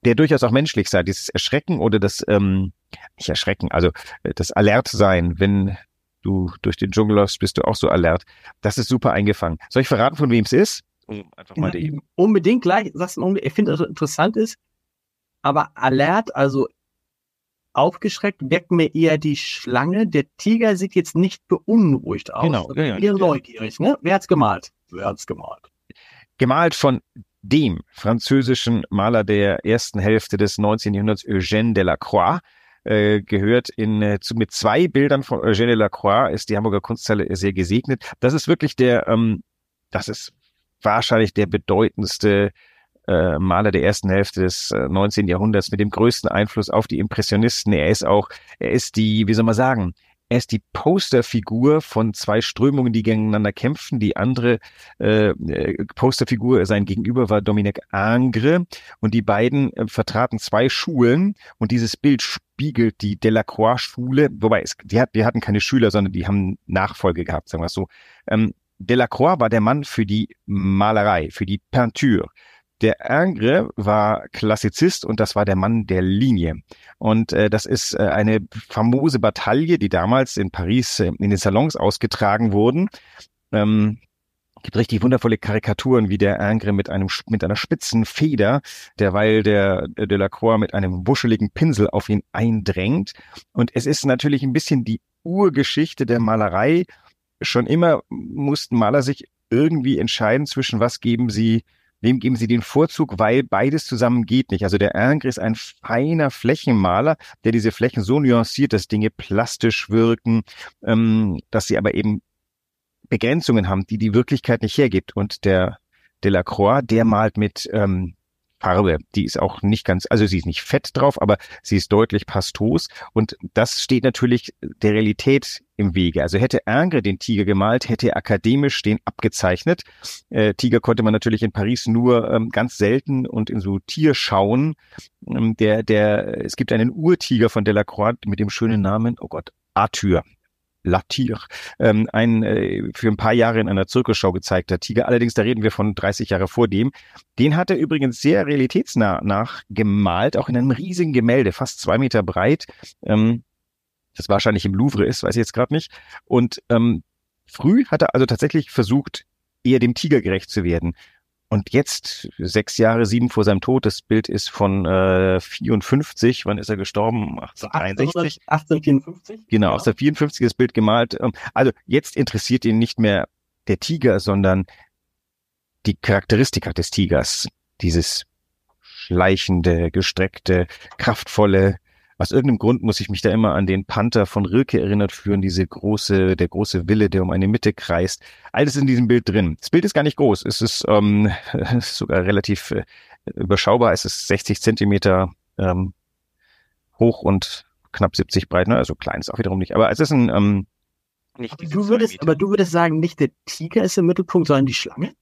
der 0.05 0.15
durchaus 0.15 0.43
auch 0.43 0.51
menschlich 0.51 0.89
sei, 0.89 1.03
dieses 1.03 1.29
Erschrecken 1.31 1.81
oder 1.81 1.99
das, 1.99 2.25
ähm, 2.29 2.73
nicht 3.17 3.29
Erschrecken, 3.29 3.71
also 3.71 3.89
äh, 4.23 4.35
das 4.35 4.53
Alertsein, 4.53 5.39
wenn 5.39 5.77
du 6.23 6.51
durch 6.63 6.77
den 6.77 6.91
Dschungel 6.91 7.17
läufst, 7.17 7.39
bist 7.39 7.59
du 7.59 7.63
auch 7.63 7.77
so 7.77 7.89
alert. 7.89 8.25
Das 8.61 8.79
ist 8.79 8.89
super 8.89 9.13
eingefangen. 9.13 9.59
Soll 9.69 9.83
ich 9.83 9.89
verraten, 9.89 10.17
von 10.17 10.31
wem 10.31 10.45
es 10.45 10.53
ist? 10.53 10.83
Um 11.07 11.31
einfach 11.37 11.57
mal 11.57 11.75
ja, 11.77 11.99
unbedingt 12.15 12.63
gleich, 12.63 12.91
sagst 12.95 13.19
du, 13.19 13.37
ich 13.37 13.53
finde, 13.53 13.73
das 13.73 13.81
interessant 13.81 14.37
ist, 14.37 14.57
aber 15.43 15.71
alert, 15.75 16.35
also 16.35 16.67
aufgeschreckt, 17.75 18.41
wirkt 18.49 18.71
mir 18.71 18.95
eher 18.95 19.19
die 19.19 19.37
Schlange. 19.37 20.07
Der 20.07 20.25
Tiger 20.39 20.77
sieht 20.77 20.95
jetzt 20.95 21.15
nicht 21.15 21.47
beunruhigt 21.49 22.33
aus. 22.33 22.45
Genau, 22.45 22.73
ja, 22.75 22.85
ja, 22.85 22.99
eher 22.99 23.13
neugierig, 23.15 23.79
ne? 23.81 23.99
Wer 24.01 24.15
hat's 24.15 24.29
gemalt? 24.29 24.73
Wer 24.91 25.07
hat's 25.07 25.27
gemalt? 25.27 25.71
Gemalt 26.39 26.75
von 26.75 27.01
dem 27.45 27.81
französischen 27.93 28.85
Maler 28.91 29.23
der 29.23 29.65
ersten 29.65 29.99
Hälfte 29.99 30.37
des 30.37 30.59
19. 30.59 30.95
Jahrhunderts, 30.95 31.25
Eugène 31.27 31.75
Delacroix, 31.75 32.41
äh, 32.85 33.23
gehört 33.23 33.69
in, 33.71 34.03
äh, 34.03 34.19
zu, 34.21 34.35
mit 34.35 34.51
zwei 34.51 34.89
Bildern 34.89 35.23
von 35.23 35.41
Eugène 35.41 35.69
Delacroix 35.69 36.33
ist 36.33 36.49
die 36.49 36.57
Hamburger 36.57 36.81
Kunsthalle 36.81 37.35
sehr 37.37 37.53
gesegnet. 37.53 38.11
Das 38.21 38.35
ist 38.35 38.49
wirklich 38.49 38.77
der, 38.77 39.09
ähm, 39.09 39.43
das 39.91 40.09
ist 40.09 40.33
wahrscheinlich 40.83 41.35
der 41.35 41.47
bedeutendste 41.47 42.53
äh, 43.07 43.39
Maler 43.39 43.71
der 43.71 43.83
ersten 43.83 44.09
Hälfte 44.09 44.43
des 44.43 44.71
äh, 44.71 44.89
19. 44.89 45.29
Jahrhunderts 45.29 45.71
mit 45.71 45.81
dem 45.81 45.91
größten 45.91 46.31
Einfluss 46.31 46.71
auf 46.71 46.87
die 46.87 46.99
Impressionisten. 46.99 47.73
Er 47.73 47.89
ist 47.89 48.07
auch, 48.07 48.29
er 48.59 48.71
ist 48.71 48.97
die, 48.97 49.27
wie 49.27 49.35
soll 49.35 49.45
man 49.45 49.55
sagen, 49.55 49.95
er 50.29 50.39
ist 50.39 50.53
die 50.53 50.63
Posterfigur 50.73 51.81
von 51.81 52.15
zwei 52.15 52.41
Strömungen, 52.41 52.93
die 52.93 53.03
gegeneinander 53.03 53.53
kämpfen. 53.53 54.01
Die 54.01 54.17
andere 54.17 54.59
äh, 54.99 55.29
äh, 55.29 55.85
Posterfigur, 55.95 56.65
sein 56.67 56.87
Gegenüber 56.87 57.31
war 57.31 57.43
Dominique 57.43 57.81
Angre 57.91 58.67
und 59.01 59.15
die 59.15 59.23
beiden 59.23 59.73
äh, 59.75 59.87
vertraten 59.87 60.39
zwei 60.39 60.69
Schulen 60.69 61.35
und 61.59 61.71
dieses 61.71 61.97
Bild 61.97 62.23
spiegelt 62.23 63.03
die 63.03 63.17
Delacroix-Schule, 63.17 64.29
wobei 64.33 64.63
es, 64.63 64.77
die, 64.83 65.01
hat, 65.01 65.15
die 65.15 65.25
hatten 65.25 65.41
keine 65.41 65.61
Schüler, 65.61 65.91
sondern 65.91 66.13
die 66.13 66.27
haben 66.27 66.59
Nachfolge 66.67 67.25
gehabt, 67.25 67.49
sagen 67.49 67.63
wir 67.63 67.67
es 67.67 67.75
so. 67.75 67.89
Ähm, 68.27 68.55
Delacroix 68.79 69.39
war 69.39 69.51
der 69.51 69.61
Mann 69.61 69.85
für 69.85 70.07
die 70.07 70.29
Malerei, 70.47 71.31
für 71.31 71.47
die 71.47 71.61
Peinture. 71.71 72.29
Der 72.81 72.97
Ingres 73.09 73.69
war 73.77 74.29
Klassizist 74.29 75.05
und 75.05 75.21
das 75.21 75.37
war 75.37 75.45
der 75.45 75.57
Mann 75.57 75.87
der 75.87 76.03
Linie. 76.03 76.57
Und 76.99 77.33
äh, 77.33 77.49
das 77.49 77.67
ist 77.67 77.95
äh, 77.95 78.03
eine 78.03 78.41
famose 78.69 79.21
Bataille, 79.21 79.79
die 79.79 79.89
damals 79.89 80.37
in 80.37 80.51
Paris 80.51 81.01
äh, 81.01 81.13
in 81.19 81.31
den 81.31 81.37
Salons 81.37 81.77
ausgetragen 81.77 82.53
wurden. 82.53 82.89
Ähm, 83.53 83.99
gibt 84.65 84.77
richtig 84.77 85.03
wundervolle 85.03 85.39
Karikaturen, 85.39 86.09
wie 86.09 86.19
der 86.19 86.41
Ingres 86.41 86.73
mit 86.73 86.91
einem 86.91 87.09
mit 87.29 87.45
einer 87.45 87.55
spitzen 87.55 88.05
Feder, 88.05 88.63
derweil 88.99 89.43
der 89.43 89.87
Delacroix 89.89 90.59
mit 90.59 90.75
einem 90.75 91.07
wuscheligen 91.07 91.51
Pinsel 91.51 91.89
auf 91.91 92.09
ihn 92.09 92.23
eindrängt. 92.33 93.13
Und 93.53 93.71
es 93.75 93.87
ist 93.87 94.05
natürlich 94.05 94.43
ein 94.43 94.53
bisschen 94.53 94.85
die 94.85 95.01
Urgeschichte 95.23 96.07
der 96.07 96.19
Malerei. 96.19 96.85
Schon 97.41 97.67
immer 97.67 98.03
mussten 98.09 98.77
Maler 98.77 99.03
sich 99.03 99.25
irgendwie 99.51 99.99
entscheiden 99.99 100.47
zwischen 100.47 100.81
was 100.81 101.01
geben 101.01 101.29
sie 101.29 101.63
wem 102.05 102.21
geben 102.21 102.37
Sie 102.37 102.47
den 102.47 102.63
Vorzug, 102.63 103.19
weil 103.19 103.43
beides 103.43 103.87
zusammen 103.87 104.27
geht 104.27 104.51
nicht. 104.51 104.63
Also 104.63 104.79
der 104.79 104.95
Ingres 104.95 105.39
ist 105.39 105.43
ein 105.43 105.57
feiner 105.57 106.31
Flächenmaler, 106.31 107.17
der 107.43 107.53
diese 107.53 107.73
Flächen 107.73 108.05
so 108.05 108.21
nuanciert, 108.21 108.73
dass 108.73 108.87
Dinge 108.87 109.11
plastisch 109.11 109.91
wirken, 109.91 110.43
ähm, 110.85 111.41
dass 111.51 111.67
sie 111.67 111.79
aber 111.79 111.95
eben 111.95 112.23
Begrenzungen 113.09 113.69
haben, 113.69 113.87
die 113.87 113.99
die 113.99 114.15
Wirklichkeit 114.15 114.63
nicht 114.63 114.77
hergibt. 114.77 115.17
Und 115.17 115.45
der 115.45 115.79
Delacroix, 116.23 116.83
der 116.85 117.05
malt 117.05 117.37
mit 117.39 117.69
ähm, 117.73 118.15
Farbe. 118.65 118.97
Die 119.15 119.25
ist 119.25 119.39
auch 119.39 119.61
nicht 119.61 119.85
ganz, 119.85 120.07
also 120.09 120.27
sie 120.27 120.39
ist 120.39 120.47
nicht 120.47 120.63
fett 120.63 120.89
drauf, 120.95 121.21
aber 121.21 121.37
sie 121.63 121.77
ist 121.77 121.93
deutlich 121.93 122.25
pastos. 122.25 122.89
Und 123.13 123.37
das 123.53 123.83
steht 123.83 124.05
natürlich 124.05 124.55
der 124.63 124.95
Realität 124.95 125.63
im 125.77 125.95
Wege. 125.95 126.23
Also 126.23 126.39
hätte 126.39 126.61
Ingres 126.67 127.03
den 127.03 127.19
Tiger 127.19 127.45
gemalt, 127.45 127.91
hätte 127.91 128.09
er 128.09 128.17
akademisch 128.17 128.81
den 128.81 129.01
abgezeichnet. 129.05 129.83
Äh, 130.31 130.55
Tiger 130.55 130.81
konnte 130.81 131.03
man 131.03 131.13
natürlich 131.13 131.43
in 131.43 131.53
Paris 131.53 131.87
nur 131.87 132.31
ähm, 132.31 132.49
ganz 132.49 132.79
selten 132.79 133.27
und 133.27 133.51
in 133.51 133.61
so 133.61 133.81
Tierschauen. 133.81 134.77
Ähm, 135.29 135.57
der, 135.57 135.83
der, 135.83 136.43
es 136.43 136.57
gibt 136.57 136.73
einen 136.73 136.91
Urtiger 136.91 137.51
von 137.51 137.65
Delacroix 137.65 138.17
mit 138.25 138.39
dem 138.39 138.49
schönen 138.49 138.81
Namen, 138.81 139.17
oh 139.21 139.29
Gott, 139.29 139.51
Arthur. 139.75 140.25
Latir, 140.85 141.41
ähm, 141.79 142.09
ein 142.13 142.43
äh, 142.43 142.91
für 142.95 143.09
ein 143.09 143.17
paar 143.17 143.33
Jahre 143.33 143.59
in 143.59 143.69
einer 143.69 143.87
Zirkusschau 143.87 144.33
gezeigter 144.33 144.79
Tiger. 144.79 145.09
Allerdings, 145.09 145.35
da 145.35 145.43
reden 145.43 145.63
wir 145.63 145.71
von 145.71 145.95
30 145.95 146.31
Jahre 146.31 146.47
vor 146.47 146.69
dem. 146.69 146.93
Den 147.39 147.57
hat 147.57 147.71
er 147.71 147.77
übrigens 147.77 148.21
sehr 148.21 148.47
realitätsnah 148.47 149.21
nachgemalt, 149.23 150.37
auch 150.37 150.49
in 150.49 150.57
einem 150.57 150.71
riesigen 150.71 151.13
Gemälde, 151.13 151.53
fast 151.53 151.81
zwei 151.81 151.99
Meter 151.99 152.23
breit. 152.23 152.67
Ähm, 153.03 153.43
das 154.15 154.29
wahrscheinlich 154.29 154.65
im 154.65 154.75
Louvre 154.75 155.05
ist, 155.07 155.23
weiß 155.23 155.35
ich 155.35 155.41
jetzt 155.41 155.55
gerade 155.55 155.75
nicht. 155.75 155.91
Und 156.25 156.63
ähm, 156.69 157.03
früh 157.47 157.85
hat 157.87 158.03
er 158.03 158.15
also 158.15 158.27
tatsächlich 158.27 158.71
versucht, 158.71 159.25
eher 159.65 159.79
dem 159.79 159.95
Tiger 159.95 160.21
gerecht 160.21 160.51
zu 160.51 160.63
werden. 160.63 160.95
Und 161.49 161.73
jetzt, 161.73 162.29
sechs 162.39 162.79
Jahre, 162.79 163.07
sieben 163.07 163.29
vor 163.31 163.45
seinem 163.45 163.61
Tod, 163.61 163.87
das 163.87 164.03
Bild 164.03 164.29
ist 164.29 164.51
von 164.51 164.87
äh, 164.87 165.41
54, 165.41 166.47
wann 166.47 166.59
ist 166.59 166.69
er 166.69 166.77
gestorben? 166.77 167.39
1863? 167.39 168.41
1854? 168.47 169.49
Genau, 169.49 169.69
ja. 169.69 169.75
aus 169.75 169.85
der 169.85 169.95
54 169.95 170.45
das 170.45 170.55
Bild 170.55 170.75
gemalt. 170.75 171.17
Ähm, 171.21 171.33
also 171.53 171.71
jetzt 171.87 172.17
interessiert 172.17 172.65
ihn 172.65 172.79
nicht 172.79 172.99
mehr 172.99 173.29
der 173.69 173.79
Tiger, 173.79 174.21
sondern 174.21 174.65
die 175.87 175.95
Charakteristika 175.95 176.73
des 176.73 176.91
Tigers. 176.91 177.47
Dieses 177.81 178.25
schleichende, 178.81 179.91
gestreckte, 179.91 180.67
kraftvolle. 180.97 181.77
Aus 182.17 182.31
irgendeinem 182.31 182.59
Grund 182.59 182.83
muss 182.83 183.01
ich 183.01 183.09
mich 183.09 183.23
da 183.23 183.31
immer 183.31 183.55
an 183.55 183.67
den 183.67 183.85
Panther 183.85 184.27
von 184.27 184.47
Rilke 184.47 184.81
erinnert 184.81 185.13
führen, 185.13 185.43
diese 185.43 185.67
große, 185.67 186.37
der 186.37 186.49
große 186.49 186.89
Wille, 186.89 187.11
der 187.11 187.23
um 187.23 187.31
eine 187.31 187.49
Mitte 187.49 187.73
kreist. 187.73 188.23
Alles 188.53 188.77
in 188.77 188.87
diesem 188.87 189.09
Bild 189.09 189.29
drin. 189.29 189.57
Das 189.61 189.71
Bild 189.71 189.85
ist 189.85 189.95
gar 189.95 190.05
nicht 190.05 190.17
groß. 190.17 190.45
Es 190.47 190.61
ist 190.61 190.85
ähm, 190.89 191.31
sogar 191.81 192.25
relativ 192.25 192.71
äh, 192.71 192.85
überschaubar. 193.35 193.93
Es 193.93 194.05
ist 194.05 194.29
60 194.29 194.61
Zentimeter 194.61 195.33
ähm, 195.59 195.93
hoch 196.99 197.23
und 197.23 197.67
knapp 197.91 198.15
70 198.15 198.49
breit. 198.49 198.69
Ne? 198.69 198.77
Also 198.77 198.95
klein 198.95 199.21
ist 199.21 199.33
auch 199.33 199.39
wiederum 199.39 199.59
nicht. 199.59 199.75
Aber 199.75 199.91
es 199.91 199.99
ist 199.99 200.13
ein 200.13 200.29
ähm, 200.29 200.67
nicht 201.37 201.61
du 201.61 201.89
würdest, 201.89 202.23
aber 202.23 202.37
du 202.37 202.51
würdest 202.51 202.71
sagen, 202.71 203.01
nicht 203.01 203.19
der 203.19 203.31
Tiger 203.45 203.83
ist 203.83 203.99
im 203.99 204.07
Mittelpunkt, 204.07 204.47
sondern 204.47 204.67
die 204.67 204.75
Schlange? 204.75 205.15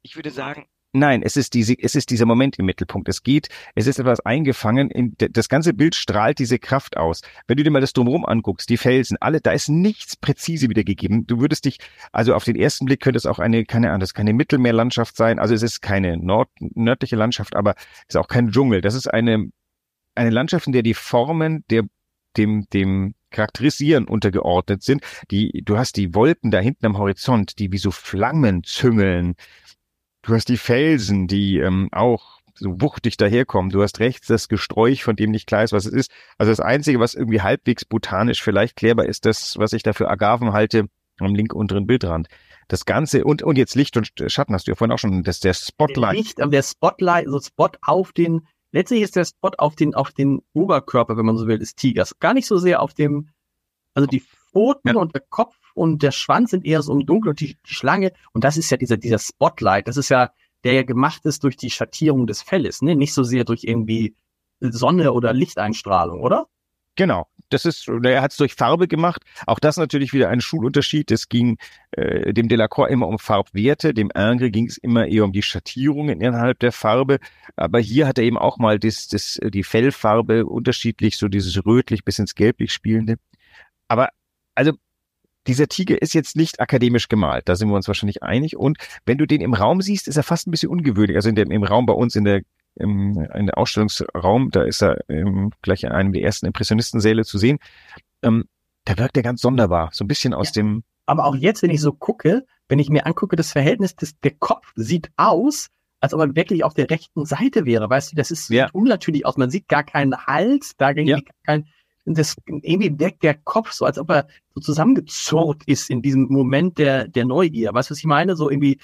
Ich 0.00 0.16
würde 0.16 0.30
sagen, 0.30 0.66
Nein, 0.96 1.22
es 1.24 1.36
ist 1.36 1.54
diese, 1.54 1.74
es 1.76 1.96
ist 1.96 2.10
dieser 2.10 2.24
Moment 2.24 2.56
im 2.60 2.66
Mittelpunkt. 2.66 3.08
Es 3.08 3.24
geht, 3.24 3.48
es 3.74 3.88
ist 3.88 3.98
etwas 3.98 4.20
eingefangen. 4.20 4.92
In, 4.92 5.16
das 5.18 5.48
ganze 5.48 5.74
Bild 5.74 5.96
strahlt 5.96 6.38
diese 6.38 6.60
Kraft 6.60 6.96
aus. 6.96 7.20
Wenn 7.48 7.56
du 7.56 7.64
dir 7.64 7.72
mal 7.72 7.80
das 7.80 7.94
drumherum 7.94 8.24
anguckst, 8.24 8.70
die 8.70 8.76
Felsen, 8.76 9.16
alle, 9.20 9.40
da 9.40 9.50
ist 9.50 9.68
nichts 9.68 10.14
präzise 10.14 10.68
wiedergegeben. 10.68 11.26
Du 11.26 11.40
würdest 11.40 11.64
dich, 11.64 11.78
also 12.12 12.32
auf 12.36 12.44
den 12.44 12.54
ersten 12.54 12.84
Blick 12.84 13.00
könnte 13.00 13.16
es 13.16 13.26
auch 13.26 13.40
eine, 13.40 13.64
keine 13.64 13.88
Ahnung, 13.88 14.00
das 14.00 14.14
keine 14.14 14.32
Mittelmeerlandschaft 14.34 15.16
sein. 15.16 15.40
Also 15.40 15.52
es 15.52 15.64
ist 15.64 15.80
keine 15.80 16.16
nord, 16.16 16.48
nördliche 16.60 17.16
Landschaft, 17.16 17.56
aber 17.56 17.74
es 18.06 18.14
ist 18.14 18.16
auch 18.16 18.28
kein 18.28 18.52
Dschungel. 18.52 18.80
Das 18.80 18.94
ist 18.94 19.08
eine, 19.08 19.50
eine 20.14 20.30
Landschaft, 20.30 20.68
in 20.68 20.72
der 20.72 20.82
die 20.82 20.94
Formen 20.94 21.64
der, 21.70 21.82
dem, 22.36 22.68
dem 22.72 23.16
Charakterisieren 23.30 24.06
untergeordnet 24.06 24.84
sind. 24.84 25.02
Die, 25.32 25.62
du 25.64 25.76
hast 25.76 25.96
die 25.96 26.14
Wolken 26.14 26.52
da 26.52 26.60
hinten 26.60 26.86
am 26.86 26.98
Horizont, 26.98 27.58
die 27.58 27.72
wie 27.72 27.78
so 27.78 27.90
Flammen 27.90 28.62
züngeln. 28.62 29.34
Du 30.24 30.32
hast 30.32 30.48
die 30.48 30.56
Felsen, 30.56 31.26
die 31.26 31.58
ähm, 31.58 31.88
auch 31.92 32.40
so 32.54 32.80
wuchtig 32.80 33.16
daherkommen. 33.16 33.70
Du 33.70 33.82
hast 33.82 34.00
rechts 34.00 34.26
das 34.26 34.48
Gesträuch, 34.48 35.04
von 35.04 35.16
dem 35.16 35.30
nicht 35.30 35.46
klar 35.46 35.64
ist, 35.64 35.72
was 35.72 35.84
es 35.84 35.92
ist. 35.92 36.10
Also 36.38 36.50
das 36.50 36.60
Einzige, 36.60 36.98
was 36.98 37.14
irgendwie 37.14 37.42
halbwegs 37.42 37.84
botanisch 37.84 38.42
vielleicht 38.42 38.76
klärbar 38.76 39.06
ist, 39.06 39.26
das, 39.26 39.58
was 39.58 39.72
ich 39.72 39.82
da 39.82 39.92
für 39.92 40.08
Agaven 40.08 40.52
halte, 40.52 40.88
am 41.20 41.34
link 41.34 41.52
unteren 41.52 41.86
Bildrand. 41.86 42.28
Das 42.68 42.86
Ganze 42.86 43.24
und, 43.24 43.42
und 43.42 43.58
jetzt 43.58 43.74
Licht 43.74 43.96
und 43.98 44.10
Schatten 44.28 44.54
hast 44.54 44.66
du 44.66 44.70
ja 44.70 44.76
vorhin 44.76 44.92
auch 44.92 44.98
schon, 44.98 45.22
das 45.24 45.40
der 45.40 45.52
Spotlight. 45.52 46.16
Licht, 46.16 46.40
aber 46.40 46.52
der 46.52 46.62
Spotlight, 46.62 47.26
so 47.28 47.40
Spot 47.40 47.70
auf 47.82 48.12
den, 48.12 48.46
letztlich 48.72 49.02
ist 49.02 49.16
der 49.16 49.26
Spot 49.26 49.50
auf 49.58 49.76
den, 49.76 49.94
auf 49.94 50.12
den 50.12 50.40
Oberkörper, 50.54 51.18
wenn 51.18 51.26
man 51.26 51.36
so 51.36 51.46
will, 51.46 51.58
des 51.58 51.74
Tigers. 51.74 52.18
Gar 52.18 52.32
nicht 52.32 52.46
so 52.46 52.56
sehr 52.56 52.80
auf 52.80 52.94
dem, 52.94 53.28
also 53.92 54.06
die 54.06 54.20
Pfoten 54.20 54.94
ja. 54.94 54.94
und 54.94 55.14
der 55.14 55.22
Kopf 55.28 55.54
und 55.74 56.02
der 56.02 56.12
Schwanz 56.12 56.50
sind 56.50 56.64
eher 56.64 56.82
so 56.82 56.92
im 56.92 57.04
Dunkeln 57.04 57.30
und 57.30 57.40
die, 57.40 57.56
die, 57.66 57.74
Schlange. 57.74 58.12
Und 58.32 58.44
das 58.44 58.56
ist 58.56 58.70
ja 58.70 58.76
dieser, 58.76 58.96
dieser 58.96 59.18
Spotlight. 59.18 59.88
Das 59.88 59.96
ist 59.96 60.08
ja, 60.08 60.30
der 60.62 60.72
ja 60.72 60.82
gemacht 60.82 61.24
ist 61.26 61.44
durch 61.44 61.56
die 61.56 61.70
Schattierung 61.70 62.26
des 62.26 62.42
Felles, 62.42 62.80
ne? 62.80 62.94
Nicht 62.94 63.12
so 63.12 63.22
sehr 63.22 63.44
durch 63.44 63.64
irgendwie 63.64 64.14
Sonne 64.60 65.12
oder 65.12 65.32
Lichteinstrahlung, 65.32 66.20
oder? 66.20 66.46
Genau. 66.96 67.26
Das 67.50 67.64
ist, 67.66 67.88
er 67.88 68.22
hat 68.22 68.30
es 68.30 68.36
durch 68.36 68.54
Farbe 68.54 68.88
gemacht. 68.88 69.22
Auch 69.46 69.58
das 69.58 69.76
natürlich 69.76 70.12
wieder 70.12 70.28
ein 70.28 70.40
Schulunterschied. 70.40 71.10
Es 71.10 71.28
ging 71.28 71.58
äh, 71.92 72.32
dem 72.32 72.48
Delacroix 72.48 72.90
immer 72.90 73.06
um 73.06 73.18
Farbwerte, 73.18 73.92
dem 73.94 74.10
Ingres 74.14 74.50
ging 74.50 74.66
es 74.66 74.78
immer 74.78 75.06
eher 75.06 75.24
um 75.24 75.32
die 75.32 75.42
Schattierungen 75.42 76.20
innerhalb 76.20 76.58
der 76.60 76.72
Farbe. 76.72 77.18
Aber 77.56 77.80
hier 77.80 78.06
hat 78.06 78.18
er 78.18 78.24
eben 78.24 78.38
auch 78.38 78.58
mal 78.58 78.78
das, 78.78 79.08
das, 79.08 79.38
die 79.42 79.62
Fellfarbe 79.62 80.46
unterschiedlich, 80.46 81.16
so 81.16 81.28
dieses 81.28 81.64
rötlich 81.66 82.04
bis 82.04 82.18
ins 82.18 82.34
gelblich 82.34 82.72
spielende. 82.72 83.16
Aber 83.88 84.08
also 84.54 84.72
dieser 85.46 85.68
Tiger 85.68 86.00
ist 86.00 86.14
jetzt 86.14 86.36
nicht 86.36 86.60
akademisch 86.60 87.08
gemalt, 87.08 87.48
da 87.48 87.56
sind 87.56 87.68
wir 87.68 87.76
uns 87.76 87.88
wahrscheinlich 87.88 88.22
einig. 88.22 88.56
Und 88.56 88.78
wenn 89.04 89.18
du 89.18 89.26
den 89.26 89.40
im 89.40 89.54
Raum 89.54 89.82
siehst, 89.82 90.08
ist 90.08 90.16
er 90.16 90.22
fast 90.22 90.46
ein 90.46 90.50
bisschen 90.50 90.70
ungewöhnlich. 90.70 91.16
Also 91.16 91.28
in 91.28 91.34
dem, 91.34 91.50
im 91.50 91.64
Raum 91.64 91.86
bei 91.86 91.92
uns 91.92 92.16
in 92.16 92.24
der 92.24 92.42
im, 92.76 93.28
in 93.34 93.46
der 93.46 93.56
Ausstellungsraum, 93.56 94.50
da 94.50 94.62
ist 94.62 94.82
er 94.82 94.98
ähm, 95.08 95.52
gleich 95.62 95.84
in 95.84 95.90
einem 95.90 96.12
der 96.12 96.22
ersten 96.22 96.46
Impressionistensäle 96.46 97.24
zu 97.24 97.38
sehen. 97.38 97.58
Ähm, 98.22 98.44
da 98.84 98.98
wirkt 98.98 99.16
er 99.16 99.22
ganz 99.22 99.40
sonderbar, 99.40 99.90
so 99.92 100.04
ein 100.04 100.08
bisschen 100.08 100.34
aus 100.34 100.48
ja. 100.48 100.62
dem. 100.62 100.82
Aber 101.06 101.24
auch 101.26 101.36
jetzt, 101.36 101.62
wenn 101.62 101.70
ich 101.70 101.80
so 101.80 101.92
gucke, 101.92 102.44
wenn 102.68 102.78
ich 102.78 102.88
mir 102.88 103.06
angucke, 103.06 103.36
das 103.36 103.52
Verhältnis 103.52 103.94
des, 103.94 104.18
der 104.20 104.32
Kopf 104.32 104.72
sieht 104.74 105.10
aus, 105.16 105.68
als 106.00 106.14
ob 106.14 106.20
er 106.20 106.34
wirklich 106.34 106.64
auf 106.64 106.74
der 106.74 106.90
rechten 106.90 107.24
Seite 107.24 107.64
wäre. 107.64 107.88
Weißt 107.88 108.12
du, 108.12 108.16
das 108.16 108.30
ist 108.30 108.50
ja. 108.50 108.68
unnatürlich 108.72 109.24
aus. 109.24 109.36
Man 109.36 109.50
sieht 109.50 109.68
gar 109.68 109.84
keinen 109.84 110.16
Hals, 110.26 110.74
da 110.76 110.90
ja. 110.90 111.18
kein, 111.44 111.66
das 112.04 112.36
irgendwie 112.46 112.98
wirkt 112.98 113.22
der 113.22 113.34
Kopf 113.34 113.72
so, 113.72 113.86
als 113.86 113.98
ob 113.98 114.10
er 114.10 114.26
so 114.54 114.60
zusammengezurrt 114.60 115.62
ist 115.66 115.90
in 115.90 116.02
diesem 116.02 116.24
Moment 116.24 116.78
der, 116.78 117.08
der 117.08 117.24
Neugier. 117.24 117.72
Weißt 117.72 117.90
du, 117.90 117.92
was 117.92 117.98
ich 117.98 118.04
meine? 118.04 118.36
So 118.36 118.50
irgendwie 118.50 118.78